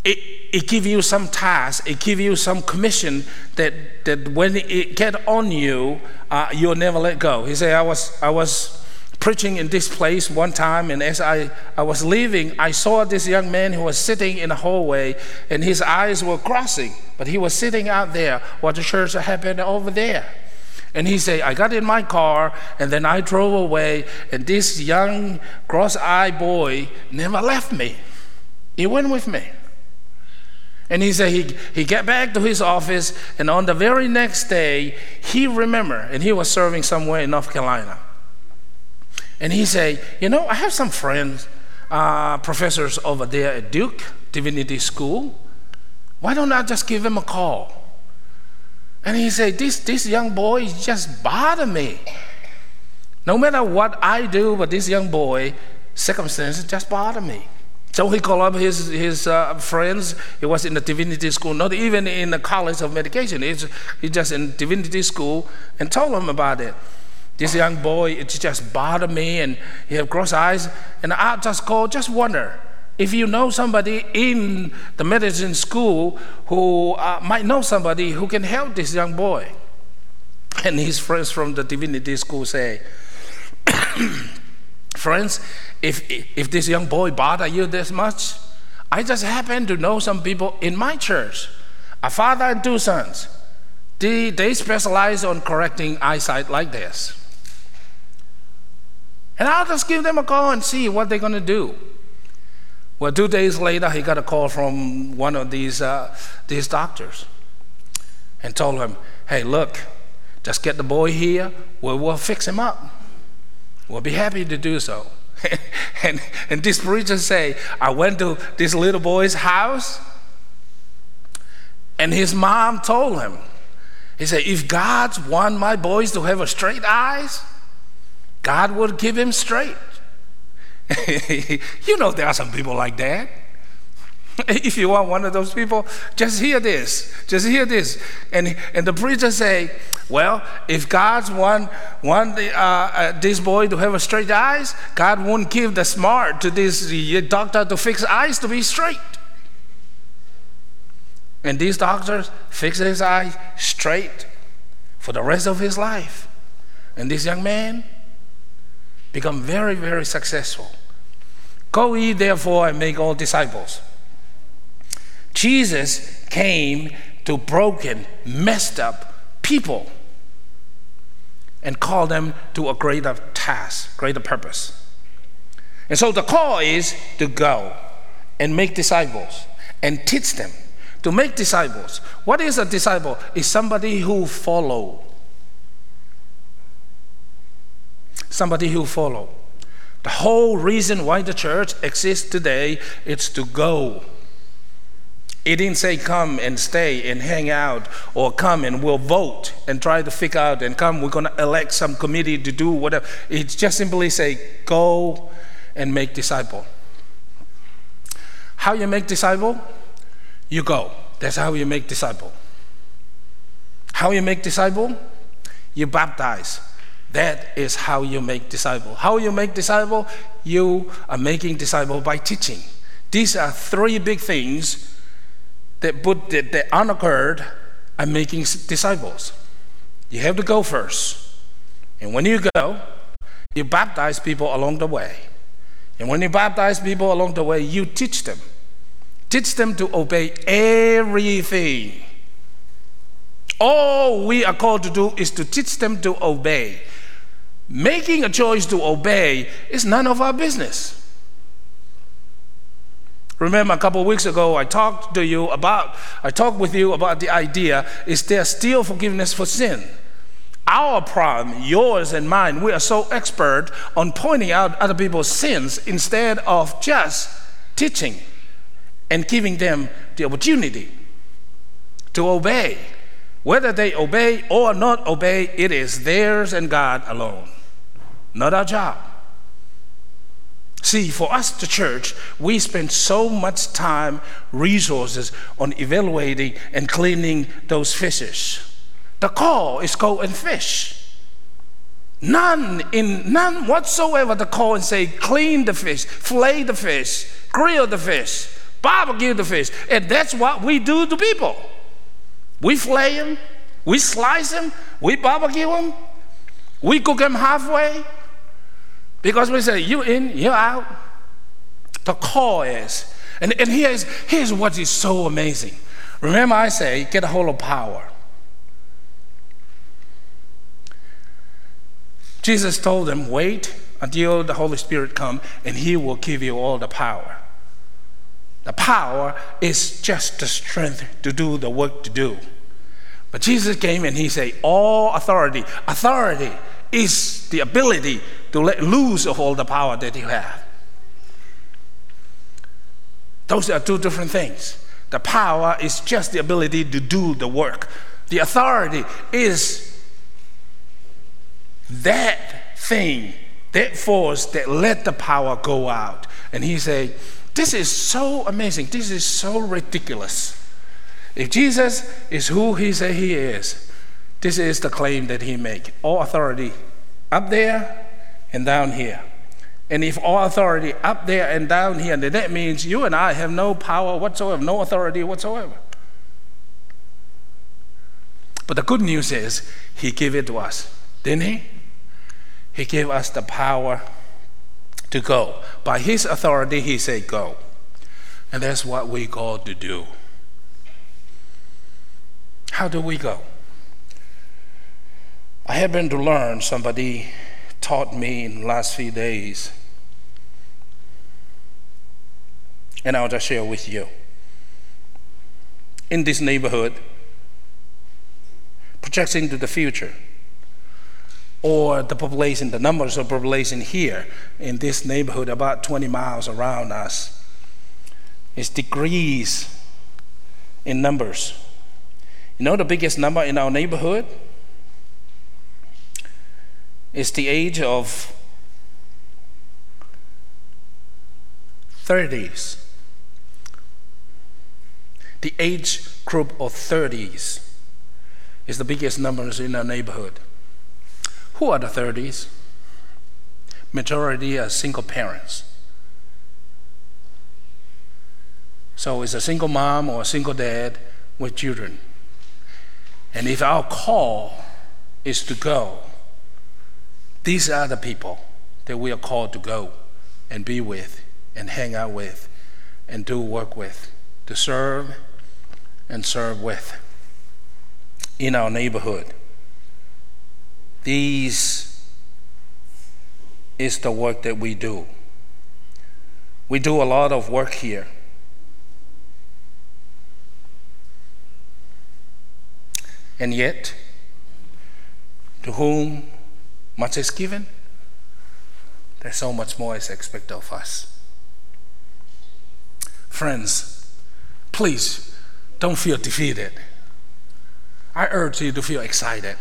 it, 0.04 0.18
it 0.52 0.66
give 0.66 0.86
you 0.86 1.02
some 1.02 1.28
task, 1.28 1.88
it 1.88 2.00
give 2.00 2.18
you 2.20 2.36
some 2.36 2.62
commission 2.62 3.24
that, 3.56 4.04
that 4.04 4.28
when 4.28 4.56
it 4.56 4.96
get 4.96 5.26
on 5.28 5.52
you, 5.52 6.00
uh, 6.30 6.48
you'll 6.54 6.74
never 6.74 6.98
let 6.98 7.18
go. 7.18 7.44
He 7.44 7.54
said, 7.54 7.74
I 7.74 7.82
was, 7.82 8.20
I 8.22 8.30
was 8.30 8.81
preaching 9.22 9.56
in 9.56 9.68
this 9.68 9.86
place 9.86 10.28
one 10.28 10.50
time, 10.52 10.90
and 10.90 11.00
as 11.00 11.20
I, 11.20 11.48
I 11.76 11.82
was 11.84 12.04
leaving, 12.04 12.58
I 12.58 12.72
saw 12.72 13.04
this 13.04 13.28
young 13.28 13.52
man 13.52 13.72
who 13.72 13.84
was 13.84 13.96
sitting 13.96 14.36
in 14.36 14.50
a 14.50 14.56
hallway, 14.56 15.14
and 15.48 15.62
his 15.62 15.80
eyes 15.80 16.24
were 16.24 16.38
crossing, 16.38 16.92
but 17.18 17.28
he 17.28 17.38
was 17.38 17.54
sitting 17.54 17.88
out 17.88 18.14
there 18.14 18.40
while 18.60 18.72
the 18.72 18.82
church 18.82 19.12
happened 19.12 19.60
over 19.60 19.92
there. 19.92 20.26
And 20.92 21.06
he 21.06 21.18
said, 21.18 21.42
I 21.42 21.54
got 21.54 21.72
in 21.72 21.84
my 21.84 22.02
car, 22.02 22.52
and 22.80 22.90
then 22.90 23.04
I 23.04 23.20
drove 23.20 23.54
away, 23.54 24.06
and 24.32 24.44
this 24.44 24.80
young 24.80 25.38
cross 25.68 25.94
eyed 25.94 26.36
boy 26.36 26.88
never 27.12 27.40
left 27.40 27.70
me. 27.70 27.94
He 28.76 28.88
went 28.88 29.08
with 29.08 29.28
me. 29.28 29.50
And 30.90 31.00
he 31.00 31.12
said 31.12 31.30
he, 31.30 31.56
he 31.72 31.84
got 31.84 32.06
back 32.06 32.34
to 32.34 32.40
his 32.40 32.60
office, 32.60 33.16
and 33.38 33.48
on 33.48 33.66
the 33.66 33.74
very 33.74 34.08
next 34.08 34.48
day, 34.48 34.98
he 35.22 35.46
remembered, 35.46 36.08
and 36.10 36.24
he 36.24 36.32
was 36.32 36.50
serving 36.50 36.82
somewhere 36.82 37.20
in 37.20 37.30
North 37.30 37.52
Carolina. 37.52 38.00
And 39.42 39.52
he 39.52 39.66
said, 39.66 40.00
You 40.20 40.28
know, 40.28 40.46
I 40.46 40.54
have 40.54 40.72
some 40.72 40.88
friends, 40.88 41.48
uh, 41.90 42.38
professors 42.38 42.98
over 43.04 43.26
there 43.26 43.52
at 43.52 43.72
Duke 43.72 44.04
Divinity 44.30 44.78
School. 44.78 45.38
Why 46.20 46.32
don't 46.32 46.52
I 46.52 46.62
just 46.62 46.86
give 46.86 47.02
them 47.02 47.18
a 47.18 47.22
call? 47.22 47.74
And 49.04 49.16
he 49.16 49.30
said, 49.30 49.58
This, 49.58 49.80
this 49.80 50.06
young 50.06 50.32
boy 50.32 50.68
just 50.68 51.24
bother 51.24 51.66
me. 51.66 51.98
No 53.26 53.36
matter 53.36 53.64
what 53.64 53.98
I 54.00 54.26
do, 54.26 54.56
but 54.56 54.70
this 54.70 54.88
young 54.88 55.10
boy, 55.10 55.54
circumstances 55.96 56.64
just 56.64 56.88
bother 56.88 57.20
me. 57.20 57.48
So 57.90 58.08
he 58.10 58.20
called 58.20 58.42
up 58.42 58.54
his, 58.54 58.86
his 58.86 59.26
uh, 59.26 59.54
friends. 59.56 60.14
He 60.38 60.46
was 60.46 60.64
in 60.64 60.74
the 60.74 60.80
divinity 60.80 61.32
school, 61.32 61.52
not 61.52 61.72
even 61.72 62.06
in 62.06 62.30
the 62.30 62.38
college 62.38 62.80
of 62.80 62.94
medication. 62.94 63.42
He's, 63.42 63.66
he's 64.00 64.12
just 64.12 64.30
in 64.30 64.54
divinity 64.56 65.02
school 65.02 65.48
and 65.80 65.90
told 65.90 66.12
them 66.12 66.28
about 66.28 66.60
it. 66.60 66.74
This 67.38 67.54
young 67.54 67.82
boy, 67.82 68.12
it 68.12 68.28
just 68.28 68.72
bothered 68.72 69.10
me 69.10 69.40
and 69.40 69.58
he 69.88 69.96
had 69.96 70.08
cross 70.10 70.32
eyes. 70.32 70.68
And 71.02 71.12
I 71.12 71.36
just 71.36 71.64
called, 71.64 71.92
just 71.92 72.08
wonder 72.08 72.60
if 72.98 73.12
you 73.12 73.26
know 73.26 73.50
somebody 73.50 74.04
in 74.14 74.72
the 74.96 75.04
medicine 75.04 75.54
school 75.54 76.18
who 76.46 76.92
uh, 76.92 77.20
might 77.22 77.44
know 77.44 77.62
somebody 77.62 78.12
who 78.12 78.26
can 78.26 78.42
help 78.42 78.74
this 78.74 78.94
young 78.94 79.16
boy. 79.16 79.50
And 80.64 80.78
his 80.78 80.98
friends 80.98 81.30
from 81.30 81.54
the 81.54 81.64
divinity 81.64 82.16
school 82.16 82.44
say, 82.44 82.82
Friends, 84.96 85.40
if, 85.80 86.08
if 86.36 86.50
this 86.50 86.68
young 86.68 86.86
boy 86.86 87.10
bother 87.10 87.46
you 87.46 87.66
this 87.66 87.90
much, 87.90 88.34
I 88.90 89.02
just 89.02 89.24
happen 89.24 89.66
to 89.66 89.76
know 89.76 89.98
some 89.98 90.22
people 90.22 90.56
in 90.60 90.76
my 90.76 90.96
church, 90.96 91.48
a 92.02 92.10
father 92.10 92.44
and 92.44 92.62
two 92.62 92.78
sons. 92.78 93.26
They, 93.98 94.30
they 94.30 94.54
specialize 94.54 95.24
on 95.24 95.40
correcting 95.40 95.96
eyesight 96.00 96.50
like 96.50 96.72
this. 96.72 97.21
And 99.38 99.48
I'll 99.48 99.66
just 99.66 99.88
give 99.88 100.02
them 100.02 100.18
a 100.18 100.24
call 100.24 100.50
and 100.50 100.62
see 100.62 100.88
what 100.88 101.08
they're 101.08 101.18
going 101.18 101.32
to 101.32 101.40
do. 101.40 101.74
Well, 102.98 103.12
two 103.12 103.28
days 103.28 103.58
later, 103.58 103.90
he 103.90 104.00
got 104.00 104.18
a 104.18 104.22
call 104.22 104.48
from 104.48 105.16
one 105.16 105.34
of 105.34 105.50
these, 105.50 105.82
uh, 105.82 106.16
these 106.46 106.68
doctors 106.68 107.26
and 108.42 108.54
told 108.54 108.76
him, 108.76 108.96
hey, 109.28 109.42
look, 109.42 109.80
just 110.42 110.62
get 110.62 110.76
the 110.76 110.82
boy 110.82 111.12
here, 111.12 111.52
we'll, 111.80 111.98
we'll 111.98 112.16
fix 112.16 112.46
him 112.46 112.60
up. 112.60 112.90
We'll 113.88 114.00
be 114.00 114.12
happy 114.12 114.44
to 114.44 114.56
do 114.56 114.80
so. 114.80 115.06
and, 116.02 116.20
and 116.50 116.62
this 116.62 116.78
preacher 116.78 117.18
say, 117.18 117.56
I 117.80 117.90
went 117.90 118.18
to 118.20 118.38
this 118.56 118.74
little 118.74 119.00
boy's 119.00 119.34
house, 119.34 120.00
and 121.98 122.12
his 122.12 122.34
mom 122.34 122.80
told 122.80 123.20
him, 123.20 123.38
he 124.18 124.26
said, 124.26 124.42
if 124.44 124.68
God 124.68 125.28
want 125.28 125.58
my 125.58 125.74
boys 125.74 126.12
to 126.12 126.22
have 126.22 126.40
a 126.40 126.46
straight 126.46 126.84
eyes, 126.84 127.42
God 128.42 128.72
would 128.72 128.98
give 128.98 129.16
him 129.16 129.32
straight. 129.32 129.76
you 131.86 131.96
know 131.96 132.10
there 132.10 132.26
are 132.26 132.34
some 132.34 132.52
people 132.52 132.74
like 132.74 132.96
that. 132.98 133.28
if 134.48 134.76
you 134.76 134.92
are 134.92 135.04
one 135.04 135.24
of 135.24 135.32
those 135.32 135.52
people, 135.52 135.86
just 136.16 136.40
hear 136.40 136.58
this. 136.58 137.12
Just 137.26 137.46
hear 137.46 137.66
this. 137.66 138.02
And, 138.32 138.56
and 138.74 138.86
the 138.86 138.92
preacher 138.92 139.30
say, 139.30 139.70
well, 140.08 140.42
if 140.68 140.88
God 140.88 141.34
want, 141.34 141.70
want 142.02 142.36
the, 142.36 142.52
uh, 142.58 142.62
uh, 142.62 143.20
this 143.20 143.40
boy 143.40 143.68
to 143.68 143.76
have 143.76 144.00
straight 144.02 144.30
eyes, 144.30 144.74
God 144.94 145.24
won't 145.24 145.50
give 145.50 145.74
the 145.74 145.84
smart 145.84 146.40
to 146.42 146.50
this 146.50 146.90
doctor 147.28 147.64
to 147.64 147.76
fix 147.76 148.04
eyes 148.04 148.38
to 148.40 148.48
be 148.48 148.62
straight. 148.62 148.96
And 151.44 151.58
these 151.58 151.76
doctors 151.76 152.30
fix 152.50 152.78
his 152.78 153.02
eyes 153.02 153.36
straight 153.56 154.26
for 154.98 155.12
the 155.12 155.22
rest 155.22 155.46
of 155.46 155.58
his 155.58 155.76
life. 155.76 156.28
And 156.96 157.10
this 157.10 157.26
young 157.26 157.42
man 157.42 157.84
become 159.12 159.42
very, 159.42 159.74
very 159.74 160.04
successful. 160.04 160.70
Go 161.70 161.94
ye 161.94 162.12
therefore 162.12 162.68
and 162.68 162.78
make 162.78 162.98
all 162.98 163.14
disciples 163.14 163.80
Jesus 165.34 166.24
came 166.26 166.90
to 167.24 167.36
broken, 167.36 168.06
messed 168.24 168.78
up 168.78 169.40
people 169.42 169.90
and 171.62 171.78
called 171.78 172.10
them 172.10 172.34
to 172.54 172.68
a 172.68 172.74
greater 172.74 173.14
task, 173.34 173.96
greater 173.96 174.20
purpose. 174.20 174.86
And 175.88 175.98
so 175.98 176.12
the 176.12 176.22
call 176.22 176.58
is 176.58 176.94
to 177.18 177.28
go 177.28 177.76
and 178.40 178.56
make 178.56 178.74
disciples 178.74 179.46
and 179.82 180.04
teach 180.06 180.34
them. 180.34 180.50
To 181.02 181.12
make 181.12 181.34
disciples. 181.34 181.98
What 182.24 182.40
is 182.40 182.58
a 182.58 182.64
disciple? 182.64 183.18
Is 183.34 183.46
somebody 183.46 183.98
who 183.98 184.26
follow. 184.26 185.04
Somebody 188.32 188.68
who 188.68 188.86
follow. 188.86 189.28
The 190.02 190.10
whole 190.10 190.56
reason 190.56 191.04
why 191.04 191.22
the 191.22 191.34
church 191.34 191.74
exists 191.82 192.28
today 192.28 192.80
is 193.04 193.28
to 193.30 193.44
go 193.44 194.02
it 195.44 195.56
didn't 195.56 195.76
say 195.76 195.96
come 195.96 196.38
and 196.38 196.58
stay 196.58 197.10
and 197.10 197.20
hang 197.20 197.50
out 197.50 197.88
or 198.14 198.30
come 198.30 198.64
and 198.64 198.82
we'll 198.82 198.98
vote 198.98 199.52
and 199.66 199.82
try 199.82 200.00
to 200.00 200.10
figure 200.10 200.40
out 200.40 200.62
and 200.62 200.76
come, 200.76 201.02
we're 201.02 201.08
going 201.08 201.24
to 201.24 201.34
elect 201.36 201.72
some 201.72 201.96
committee 201.96 202.38
to 202.38 202.52
do 202.52 202.70
whatever. 202.70 203.04
It 203.28 203.48
just 203.48 203.76
simply 203.76 204.08
say 204.08 204.38
go 204.66 205.30
and 205.74 205.92
make 205.92 206.14
disciple. 206.14 206.64
How 208.56 208.74
you 208.74 208.86
make 208.86 209.08
disciple? 209.08 209.60
You 210.48 210.62
go. 210.62 210.92
That's 211.18 211.36
how 211.36 211.54
you 211.54 211.66
make 211.66 211.88
disciple. 211.88 212.32
How 213.94 214.12
you 214.12 214.22
make 214.22 214.44
disciple? 214.44 214.96
You 215.74 215.88
baptize. 215.88 216.60
That 217.12 217.48
is 217.56 217.76
how 217.76 218.02
you 218.02 218.20
make 218.20 218.48
disciple. 218.48 218.94
How 218.94 219.18
you 219.18 219.30
make 219.30 219.54
disciple? 219.54 220.06
You 220.44 220.90
are 221.08 221.18
making 221.18 221.56
disciple 221.56 222.00
by 222.00 222.16
teaching. 222.16 222.60
These 223.10 223.36
are 223.36 223.50
three 223.50 223.98
big 223.98 224.20
things 224.20 224.98
that 225.80 226.02
put 226.02 226.30
that, 226.30 226.52
that 226.52 226.68
unoccurred 226.72 227.44
are 227.98 228.06
making 228.06 228.40
disciples. 228.40 229.32
You 230.08 230.20
have 230.20 230.36
to 230.36 230.42
go 230.42 230.62
first. 230.62 231.36
And 232.00 232.14
when 232.14 232.24
you 232.24 232.40
go, 232.54 232.80
you 233.54 233.64
baptize 233.64 234.18
people 234.18 234.54
along 234.54 234.78
the 234.78 234.86
way. 234.86 235.16
And 235.98 236.08
when 236.08 236.22
you 236.22 236.30
baptize 236.30 236.80
people 236.80 237.12
along 237.12 237.34
the 237.34 237.44
way, 237.44 237.60
you 237.60 237.84
teach 237.84 238.24
them. 238.24 238.38
Teach 239.28 239.54
them 239.54 239.74
to 239.76 239.94
obey 239.94 240.32
everything. 240.46 242.02
All 243.60 244.26
we 244.26 244.44
are 244.44 244.54
called 244.54 244.82
to 244.82 244.90
do 244.90 245.14
is 245.16 245.30
to 245.32 245.44
teach 245.44 245.78
them 245.78 246.00
to 246.00 246.16
obey. 246.24 246.80
Making 247.74 248.22
a 248.22 248.28
choice 248.28 248.66
to 248.66 248.84
obey 248.84 249.48
is 249.70 249.86
none 249.86 250.06
of 250.06 250.20
our 250.20 250.34
business. 250.34 250.98
Remember 253.38 253.72
a 253.72 253.78
couple 253.78 254.04
weeks 254.04 254.26
ago 254.26 254.56
I 254.56 254.64
talked 254.64 255.14
to 255.14 255.24
you 255.24 255.48
about 255.48 255.96
I 256.22 256.30
talked 256.30 256.58
with 256.58 256.74
you 256.74 256.92
about 256.92 257.18
the 257.18 257.30
idea 257.30 257.86
is 258.06 258.22
there 258.24 258.44
still 258.44 258.84
forgiveness 258.84 259.32
for 259.32 259.46
sin? 259.46 259.82
Our 260.66 261.00
problem, 261.00 261.62
yours 261.62 262.12
and 262.12 262.28
mine, 262.28 262.60
we 262.60 262.72
are 262.72 262.78
so 262.78 263.08
expert 263.10 263.70
on 263.96 264.12
pointing 264.12 264.52
out 264.52 264.78
other 264.78 264.94
people's 264.94 265.28
sins 265.28 265.78
instead 265.88 266.40
of 266.40 266.78
just 266.82 267.30
teaching 267.74 268.18
and 269.10 269.26
giving 269.26 269.56
them 269.56 269.88
the 270.16 270.26
opportunity 270.26 270.90
to 272.12 272.28
obey. 272.28 272.76
Whether 273.42 273.72
they 273.72 273.94
obey 273.94 274.44
or 274.50 274.72
not 274.74 275.06
obey, 275.06 275.50
it 275.56 275.72
is 275.72 276.04
theirs 276.04 276.52
and 276.52 276.70
God 276.70 277.02
alone, 277.06 277.48
not 278.34 278.54
our 278.54 278.64
job. 278.64 278.98
See, 280.82 281.08
for 281.08 281.32
us, 281.32 281.52
the 281.52 281.66
church, 281.66 282.14
we 282.40 282.58
spend 282.58 282.90
so 282.90 283.28
much 283.28 283.72
time, 283.72 284.20
resources 284.50 285.30
on 285.58 285.72
evaluating 285.78 286.54
and 286.72 286.88
cleaning 286.88 287.46
those 287.68 287.94
fishes. 287.94 288.68
The 289.20 289.28
call 289.28 289.78
is 289.78 289.94
go 289.94 290.20
and 290.20 290.34
fish. 290.34 290.98
None 292.20 292.82
in 292.92 293.32
none 293.32 293.66
whatsoever 293.66 294.34
the 294.34 294.46
call 294.46 294.74
and 294.74 294.84
say 294.84 295.06
clean 295.06 295.64
the 295.64 295.74
fish, 295.74 296.04
flay 296.04 296.62
the 296.62 296.74
fish, 296.74 297.32
grill 297.50 297.86
the 297.86 297.98
fish, 297.98 298.48
barbecue 298.80 299.34
the 299.34 299.44
fish. 299.44 299.70
And 299.88 300.08
that's 300.08 300.34
what 300.34 300.62
we 300.62 300.78
do 300.78 301.06
to 301.06 301.16
people. 301.16 301.56
We 302.60 302.76
flay 302.76 303.16
them, 303.16 303.38
we 303.84 303.98
slice 303.98 304.50
them, 304.50 304.72
we 305.00 305.16
barbecue 305.16 305.66
them, 305.66 305.94
we 306.80 307.00
cook 307.00 307.18
them 307.18 307.34
halfway, 307.34 308.04
because 309.22 309.50
we 309.50 309.60
say, 309.60 309.80
you 309.80 310.02
in, 310.02 310.36
you 310.36 310.50
out. 310.50 310.84
The 312.04 312.14
call 312.14 312.62
is. 312.62 313.12
And, 313.40 313.58
and 313.60 313.68
here's, 313.70 314.02
here's 314.28 314.52
what 314.52 314.78
is 314.78 314.90
so 314.90 315.26
amazing. 315.26 315.76
Remember, 316.20 316.54
I 316.54 316.68
say, 316.68 317.08
get 317.10 317.24
a 317.24 317.28
hold 317.28 317.48
of 317.48 317.58
power. 317.58 318.08
Jesus 322.42 322.78
told 322.78 323.06
them, 323.06 323.30
wait 323.30 323.74
until 324.00 324.42
the 324.42 324.54
Holy 324.54 324.76
Spirit 324.76 325.14
come 325.14 325.40
and 325.64 325.76
he 325.76 325.96
will 325.96 326.16
give 326.16 326.42
you 326.42 326.58
all 326.58 326.78
the 326.78 326.88
power. 326.88 327.38
The 328.64 328.72
power 328.72 329.34
is 329.60 330.02
just 330.02 330.40
the 330.40 330.46
strength 330.46 331.04
to 331.22 331.32
do 331.32 331.58
the 331.58 331.70
work 331.70 332.02
to 332.04 332.10
do. 332.10 332.38
But 333.30 333.40
Jesus 333.40 333.76
came 333.76 334.04
and 334.04 334.16
he 334.16 334.28
said, 334.28 334.54
All 334.62 335.12
authority, 335.14 335.64
authority 335.88 336.52
is 336.92 337.48
the 337.48 337.60
ability 337.60 338.20
to 338.52 338.60
let 338.60 338.82
loose 338.82 339.26
of 339.26 339.40
all 339.40 339.54
the 339.54 339.64
power 339.64 339.96
that 339.96 340.14
you 340.14 340.28
have. 340.28 340.62
Those 343.48 343.70
are 343.70 343.80
two 343.80 343.98
different 343.98 344.30
things. 344.30 344.82
The 345.10 345.18
power 345.18 345.76
is 345.80 346.00
just 346.00 346.32
the 346.32 346.38
ability 346.38 346.84
to 346.86 347.00
do 347.00 347.34
the 347.34 347.48
work. 347.48 347.88
The 348.28 348.38
authority 348.38 349.04
is 349.30 350.02
that 351.90 352.78
thing, 352.78 353.34
that 353.72 353.96
force 353.96 354.46
that 354.46 354.68
let 354.68 355.04
the 355.04 355.12
power 355.12 355.56
go 355.56 355.88
out. 355.88 356.26
And 356.52 356.64
he 356.64 356.78
said, 356.78 357.14
This 357.54 357.74
is 357.74 357.90
so 357.90 358.46
amazing. 358.46 358.86
This 358.86 359.10
is 359.10 359.24
so 359.24 359.58
ridiculous. 359.58 360.58
If 361.36 361.50
Jesus 361.50 362.10
is 362.30 362.48
who 362.48 362.74
he 362.74 362.92
said 362.92 363.14
he 363.14 363.34
is, 363.34 363.91
this 364.42 364.58
is 364.58 364.80
the 364.80 364.90
claim 364.90 365.28
that 365.28 365.42
he 365.42 365.56
make. 365.56 365.94
All 366.02 366.20
authority 366.20 366.72
up 367.30 367.48
there 367.48 368.08
and 368.52 368.66
down 368.66 368.92
here. 368.92 369.22
And 369.88 370.02
if 370.02 370.18
all 370.18 370.44
authority 370.44 370.94
up 370.94 371.26
there 371.26 371.48
and 371.48 371.68
down 371.68 372.00
here, 372.00 372.16
then 372.16 372.32
that 372.32 372.50
means 372.50 372.84
you 372.84 373.04
and 373.04 373.14
I 373.14 373.34
have 373.34 373.50
no 373.50 373.74
power 373.74 374.18
whatsoever, 374.18 374.62
no 374.62 374.80
authority 374.80 375.22
whatsoever. 375.22 375.74
But 378.66 378.76
the 378.76 378.82
good 378.82 379.00
news 379.00 379.30
is 379.30 379.70
he 379.94 380.10
gave 380.10 380.34
it 380.34 380.46
to 380.48 380.58
us, 380.58 380.92
didn't 381.22 381.42
he? 381.42 381.62
He 382.72 382.84
gave 382.84 383.10
us 383.10 383.30
the 383.30 383.42
power 383.42 384.02
to 385.10 385.20
go. 385.20 385.56
By 385.84 385.98
his 385.98 386.24
authority, 386.24 386.80
he 386.80 386.98
said, 386.98 387.26
Go. 387.26 387.56
And 388.50 388.62
that's 388.62 388.84
what 388.84 389.08
we 389.08 389.26
called 389.26 389.66
to 389.66 389.74
do. 389.74 390.06
How 392.72 392.88
do 392.88 393.00
we 393.00 393.18
go? 393.18 393.40
I 395.64 395.74
happen 395.74 396.08
to 396.08 396.16
learn, 396.16 396.60
somebody 396.60 397.28
taught 397.80 398.16
me 398.16 398.44
in 398.44 398.60
the 398.60 398.66
last 398.66 398.96
few 398.96 399.12
days, 399.12 399.70
and 403.04 403.16
I'll 403.16 403.28
just 403.28 403.46
share 403.46 403.64
with 403.64 403.88
you. 403.88 404.08
In 406.10 406.24
this 406.24 406.40
neighborhood, 406.40 406.94
projecting 409.00 409.48
to 409.50 409.56
the 409.56 409.68
future, 409.68 410.12
or 411.62 412.02
the 412.02 412.16
population, 412.16 412.72
the 412.72 412.80
numbers 412.80 413.16
of 413.16 413.28
population 413.28 413.82
here 413.82 414.26
in 414.58 414.78
this 414.78 415.04
neighborhood, 415.04 415.48
about 415.48 415.84
20 415.84 416.08
miles 416.08 416.48
around 416.48 416.90
us, 416.90 417.40
is 418.56 418.68
degrees 418.68 419.80
in 420.84 421.00
numbers. 421.00 421.54
You 422.58 422.64
know 422.64 422.76
the 422.76 422.84
biggest 422.84 423.16
number 423.16 423.44
in 423.44 423.56
our 423.58 423.70
neighborhood? 423.70 424.26
Is 427.12 427.30
the 427.30 427.48
age 427.48 427.80
of 427.80 428.34
30s. 432.04 432.82
The 435.40 435.54
age 435.58 436.24
group 436.24 436.52
of 436.60 436.72
30s 436.72 437.68
is 438.66 438.78
the 438.78 438.84
biggest 438.84 439.18
numbers 439.18 439.60
in 439.60 439.74
our 439.74 439.84
neighborhood. 439.84 440.40
Who 441.54 441.70
are 441.70 441.78
the 441.78 441.86
30s? 441.86 442.48
Majority 443.92 444.58
are 444.58 444.68
single 444.68 445.02
parents. 445.02 445.64
So 448.96 449.22
it's 449.22 449.34
a 449.34 449.40
single 449.40 449.68
mom 449.68 450.08
or 450.08 450.22
a 450.22 450.24
single 450.24 450.54
dad 450.54 450.98
with 451.38 451.56
children. 451.56 451.98
And 453.34 453.48
if 453.48 453.62
our 453.62 453.82
call 453.82 454.54
is 455.24 455.42
to 455.44 455.54
go, 455.54 455.98
these 457.44 457.68
are 457.68 457.88
the 457.88 457.96
people 457.96 458.44
that 458.84 458.98
we 458.98 459.10
are 459.10 459.16
called 459.16 459.52
to 459.52 459.58
go 459.58 459.92
and 460.50 460.64
be 460.64 460.80
with 460.80 461.24
and 461.56 461.70
hang 461.70 461.94
out 461.94 462.12
with 462.12 462.48
and 463.08 463.24
do 463.24 463.40
work 463.40 463.76
with, 463.76 464.12
to 464.46 464.54
serve 464.54 465.16
and 466.08 466.24
serve 466.24 466.62
with 466.62 466.96
in 468.38 468.54
our 468.54 468.70
neighborhood. 468.70 469.34
These 471.04 472.06
is 473.78 473.98
the 473.98 474.10
work 474.10 474.42
that 474.42 474.58
we 474.58 474.74
do. 474.74 475.06
We 476.68 476.78
do 476.78 477.02
a 477.02 477.04
lot 477.04 477.32
of 477.32 477.48
work 477.48 477.74
here. 477.74 478.06
And 483.38 483.52
yet, 483.52 483.94
to 485.64 485.72
whom 485.72 486.30
much 486.96 487.16
is 487.16 487.30
given, 487.30 487.66
there's 489.20 489.36
so 489.36 489.52
much 489.52 489.78
more 489.78 489.96
is 489.96 490.10
expected 490.10 490.54
of 490.54 490.72
us. 490.72 491.20
Friends, 493.28 494.14
please 494.72 495.36
don't 495.78 495.96
feel 495.96 496.16
defeated. 496.16 496.72
I 498.14 498.26
urge 498.30 498.60
you 498.60 498.72
to 498.72 498.82
feel 498.82 499.00
excited 499.00 499.56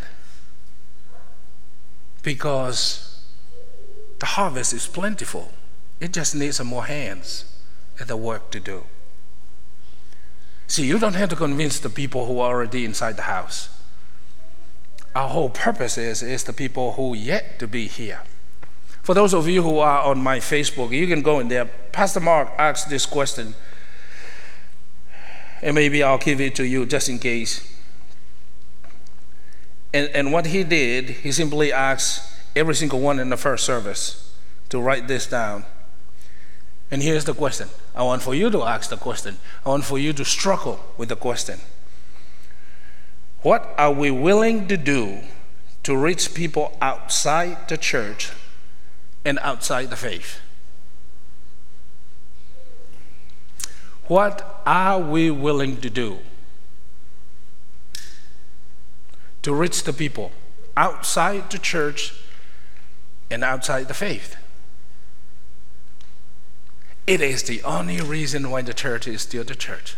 because 2.21 3.23
the 4.19 4.25
harvest 4.25 4.73
is 4.73 4.87
plentiful. 4.87 5.51
It 5.99 6.13
just 6.13 6.35
needs 6.35 6.57
some 6.57 6.67
more 6.67 6.85
hands 6.85 7.45
at 7.99 8.07
the 8.07 8.17
work 8.17 8.51
to 8.51 8.59
do. 8.59 8.85
See, 10.67 10.85
you 10.85 10.99
don't 10.99 11.15
have 11.15 11.29
to 11.29 11.35
convince 11.35 11.79
the 11.79 11.89
people 11.89 12.25
who 12.25 12.39
are 12.39 12.55
already 12.55 12.85
inside 12.85 13.17
the 13.17 13.23
house. 13.23 13.69
Our 15.15 15.27
whole 15.27 15.49
purpose 15.49 15.97
is, 15.97 16.23
is 16.23 16.43
the 16.43 16.53
people 16.53 16.93
who 16.93 17.13
yet 17.13 17.59
to 17.59 17.67
be 17.67 17.87
here. 17.87 18.21
For 19.01 19.13
those 19.13 19.33
of 19.33 19.47
you 19.47 19.63
who 19.63 19.79
are 19.79 20.03
on 20.03 20.19
my 20.19 20.39
Facebook, 20.39 20.91
you 20.91 21.07
can 21.07 21.21
go 21.21 21.39
in 21.39 21.47
there. 21.47 21.65
Pastor 21.65 22.19
Mark 22.19 22.49
asked 22.57 22.89
this 22.89 23.05
question, 23.05 23.55
and 25.61 25.75
maybe 25.75 26.01
I'll 26.01 26.17
give 26.17 26.39
it 26.39 26.55
to 26.55 26.65
you 26.65 26.85
just 26.85 27.09
in 27.09 27.19
case. 27.19 27.67
And, 29.93 30.07
and 30.09 30.31
what 30.31 30.47
he 30.47 30.63
did, 30.63 31.09
he 31.09 31.31
simply 31.31 31.73
asked 31.73 32.37
every 32.55 32.75
single 32.75 32.99
one 32.99 33.19
in 33.19 33.29
the 33.29 33.37
first 33.37 33.65
service 33.65 34.33
to 34.69 34.79
write 34.79 35.07
this 35.07 35.27
down. 35.27 35.65
And 36.89 37.01
here's 37.01 37.25
the 37.25 37.33
question 37.33 37.69
I 37.95 38.03
want 38.03 38.21
for 38.21 38.35
you 38.35 38.49
to 38.49 38.63
ask 38.63 38.89
the 38.89 38.97
question, 38.97 39.37
I 39.65 39.69
want 39.69 39.83
for 39.83 39.97
you 39.97 40.13
to 40.13 40.23
struggle 40.23 40.79
with 40.97 41.09
the 41.09 41.15
question. 41.15 41.59
What 43.41 43.73
are 43.77 43.91
we 43.91 44.11
willing 44.11 44.67
to 44.67 44.77
do 44.77 45.19
to 45.83 45.97
reach 45.97 46.33
people 46.35 46.77
outside 46.79 47.67
the 47.67 47.77
church 47.77 48.31
and 49.25 49.39
outside 49.39 49.89
the 49.89 49.95
faith? 49.95 50.39
What 54.05 54.61
are 54.65 54.99
we 54.99 55.31
willing 55.31 55.77
to 55.81 55.89
do 55.89 56.19
to 59.41 59.53
reach 59.53 59.83
the 59.83 59.93
people 59.93 60.31
outside 60.77 61.49
the 61.49 61.57
church 61.57 62.13
and 63.31 63.43
outside 63.43 63.87
the 63.87 63.95
faith? 63.95 64.35
It 67.07 67.21
is 67.21 67.43
the 67.43 67.63
only 67.63 68.01
reason 68.01 68.51
why 68.51 68.61
the 68.61 68.73
church 68.73 69.07
is 69.07 69.23
still 69.23 69.43
the 69.43 69.55
church. 69.55 69.95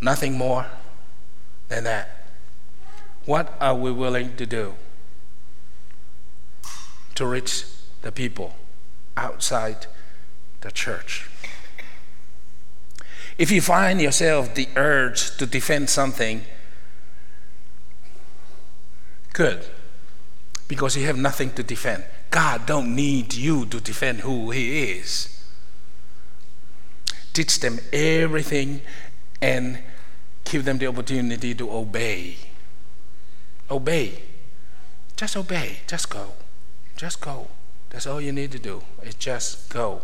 Nothing 0.00 0.38
more 0.38 0.66
than 1.68 1.82
that. 1.84 2.17
What 3.28 3.52
are 3.60 3.74
we 3.74 3.92
willing 3.92 4.36
to 4.36 4.46
do 4.46 4.72
to 7.14 7.26
reach 7.26 7.64
the 8.00 8.10
people 8.10 8.54
outside 9.18 9.84
the 10.62 10.72
church? 10.72 11.28
If 13.36 13.50
you 13.50 13.60
find 13.60 14.00
yourself 14.00 14.54
the 14.54 14.66
urge 14.76 15.36
to 15.36 15.44
defend 15.44 15.90
something, 15.90 16.46
good, 19.34 19.66
because 20.66 20.96
you 20.96 21.04
have 21.04 21.18
nothing 21.18 21.50
to 21.50 21.62
defend. 21.62 22.04
God 22.30 22.64
don't 22.64 22.96
need 22.96 23.34
you 23.34 23.66
to 23.66 23.78
defend 23.78 24.20
who 24.20 24.52
He 24.52 24.92
is 24.92 25.34
teach 27.38 27.60
them 27.60 27.78
everything, 27.92 28.80
and 29.40 29.78
give 30.42 30.64
them 30.64 30.78
the 30.78 30.88
opportunity 30.88 31.54
to 31.54 31.70
obey. 31.70 32.36
Obey. 33.70 34.22
Just 35.16 35.36
obey. 35.36 35.78
Just 35.86 36.10
go. 36.10 36.32
Just 36.96 37.20
go. 37.20 37.48
That's 37.90 38.06
all 38.06 38.20
you 38.20 38.32
need 38.32 38.52
to 38.52 38.58
do. 38.58 38.82
Is 39.02 39.14
just 39.14 39.70
go. 39.70 40.02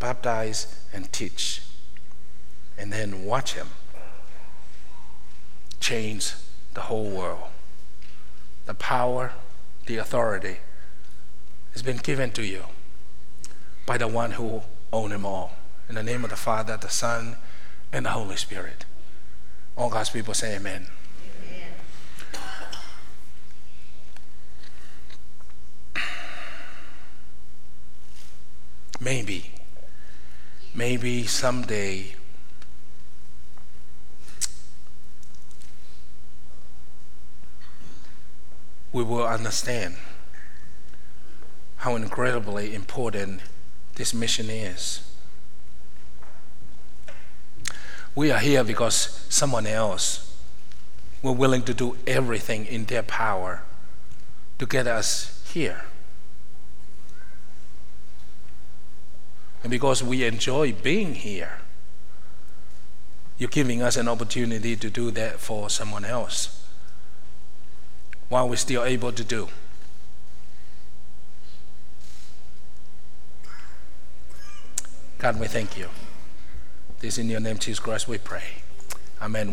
Baptize 0.00 0.84
and 0.92 1.12
teach. 1.12 1.62
And 2.76 2.92
then 2.92 3.24
watch 3.24 3.54
him 3.54 3.68
change 5.84 6.32
the 6.72 6.80
whole 6.82 7.10
world. 7.10 7.50
The 8.64 8.72
power, 8.72 9.32
the 9.84 9.98
authority 9.98 10.56
has 11.72 11.82
been 11.82 11.98
given 11.98 12.30
to 12.30 12.42
you 12.42 12.64
by 13.84 13.98
the 13.98 14.08
one 14.08 14.32
who 14.32 14.62
owns 14.92 15.10
them 15.12 15.26
all 15.26 15.52
In 15.88 15.96
the 15.96 16.02
name 16.02 16.24
of 16.24 16.30
the 16.30 16.36
Father, 16.36 16.78
the 16.78 16.88
Son, 16.88 17.36
and 17.92 18.06
the 18.06 18.10
Holy 18.10 18.36
Spirit. 18.36 18.86
All 19.76 19.90
God's 19.90 20.08
people 20.08 20.32
say 20.32 20.56
amen. 20.56 20.86
Maybe, 29.04 29.50
maybe 30.74 31.26
someday 31.26 32.14
we 38.94 39.02
will 39.02 39.26
understand 39.26 39.96
how 41.76 41.96
incredibly 41.96 42.74
important 42.74 43.42
this 43.96 44.14
mission 44.14 44.48
is. 44.48 45.06
We 48.14 48.30
are 48.30 48.38
here 48.38 48.64
because 48.64 49.26
someone 49.28 49.66
else 49.66 50.34
were 51.22 51.32
willing 51.32 51.62
to 51.64 51.74
do 51.74 51.98
everything 52.06 52.64
in 52.64 52.86
their 52.86 53.02
power 53.02 53.64
to 54.58 54.64
get 54.64 54.86
us 54.86 55.44
here. 55.52 55.82
And 59.64 59.70
because 59.70 60.04
we 60.04 60.24
enjoy 60.24 60.72
being 60.72 61.14
here, 61.14 61.58
you're 63.38 63.48
giving 63.48 63.82
us 63.82 63.96
an 63.96 64.08
opportunity 64.08 64.76
to 64.76 64.90
do 64.90 65.10
that 65.12 65.40
for 65.40 65.68
someone 65.70 66.04
else 66.04 66.64
while 68.28 68.48
we're 68.48 68.56
still 68.56 68.84
able 68.84 69.10
to 69.10 69.24
do. 69.24 69.48
God, 75.18 75.40
we 75.40 75.46
thank 75.46 75.78
you. 75.78 75.88
This 77.00 77.16
in 77.16 77.28
your 77.30 77.40
name, 77.40 77.58
Jesus 77.58 77.80
Christ, 77.80 78.06
we 78.06 78.18
pray. 78.18 78.44
Amen. 79.22 79.50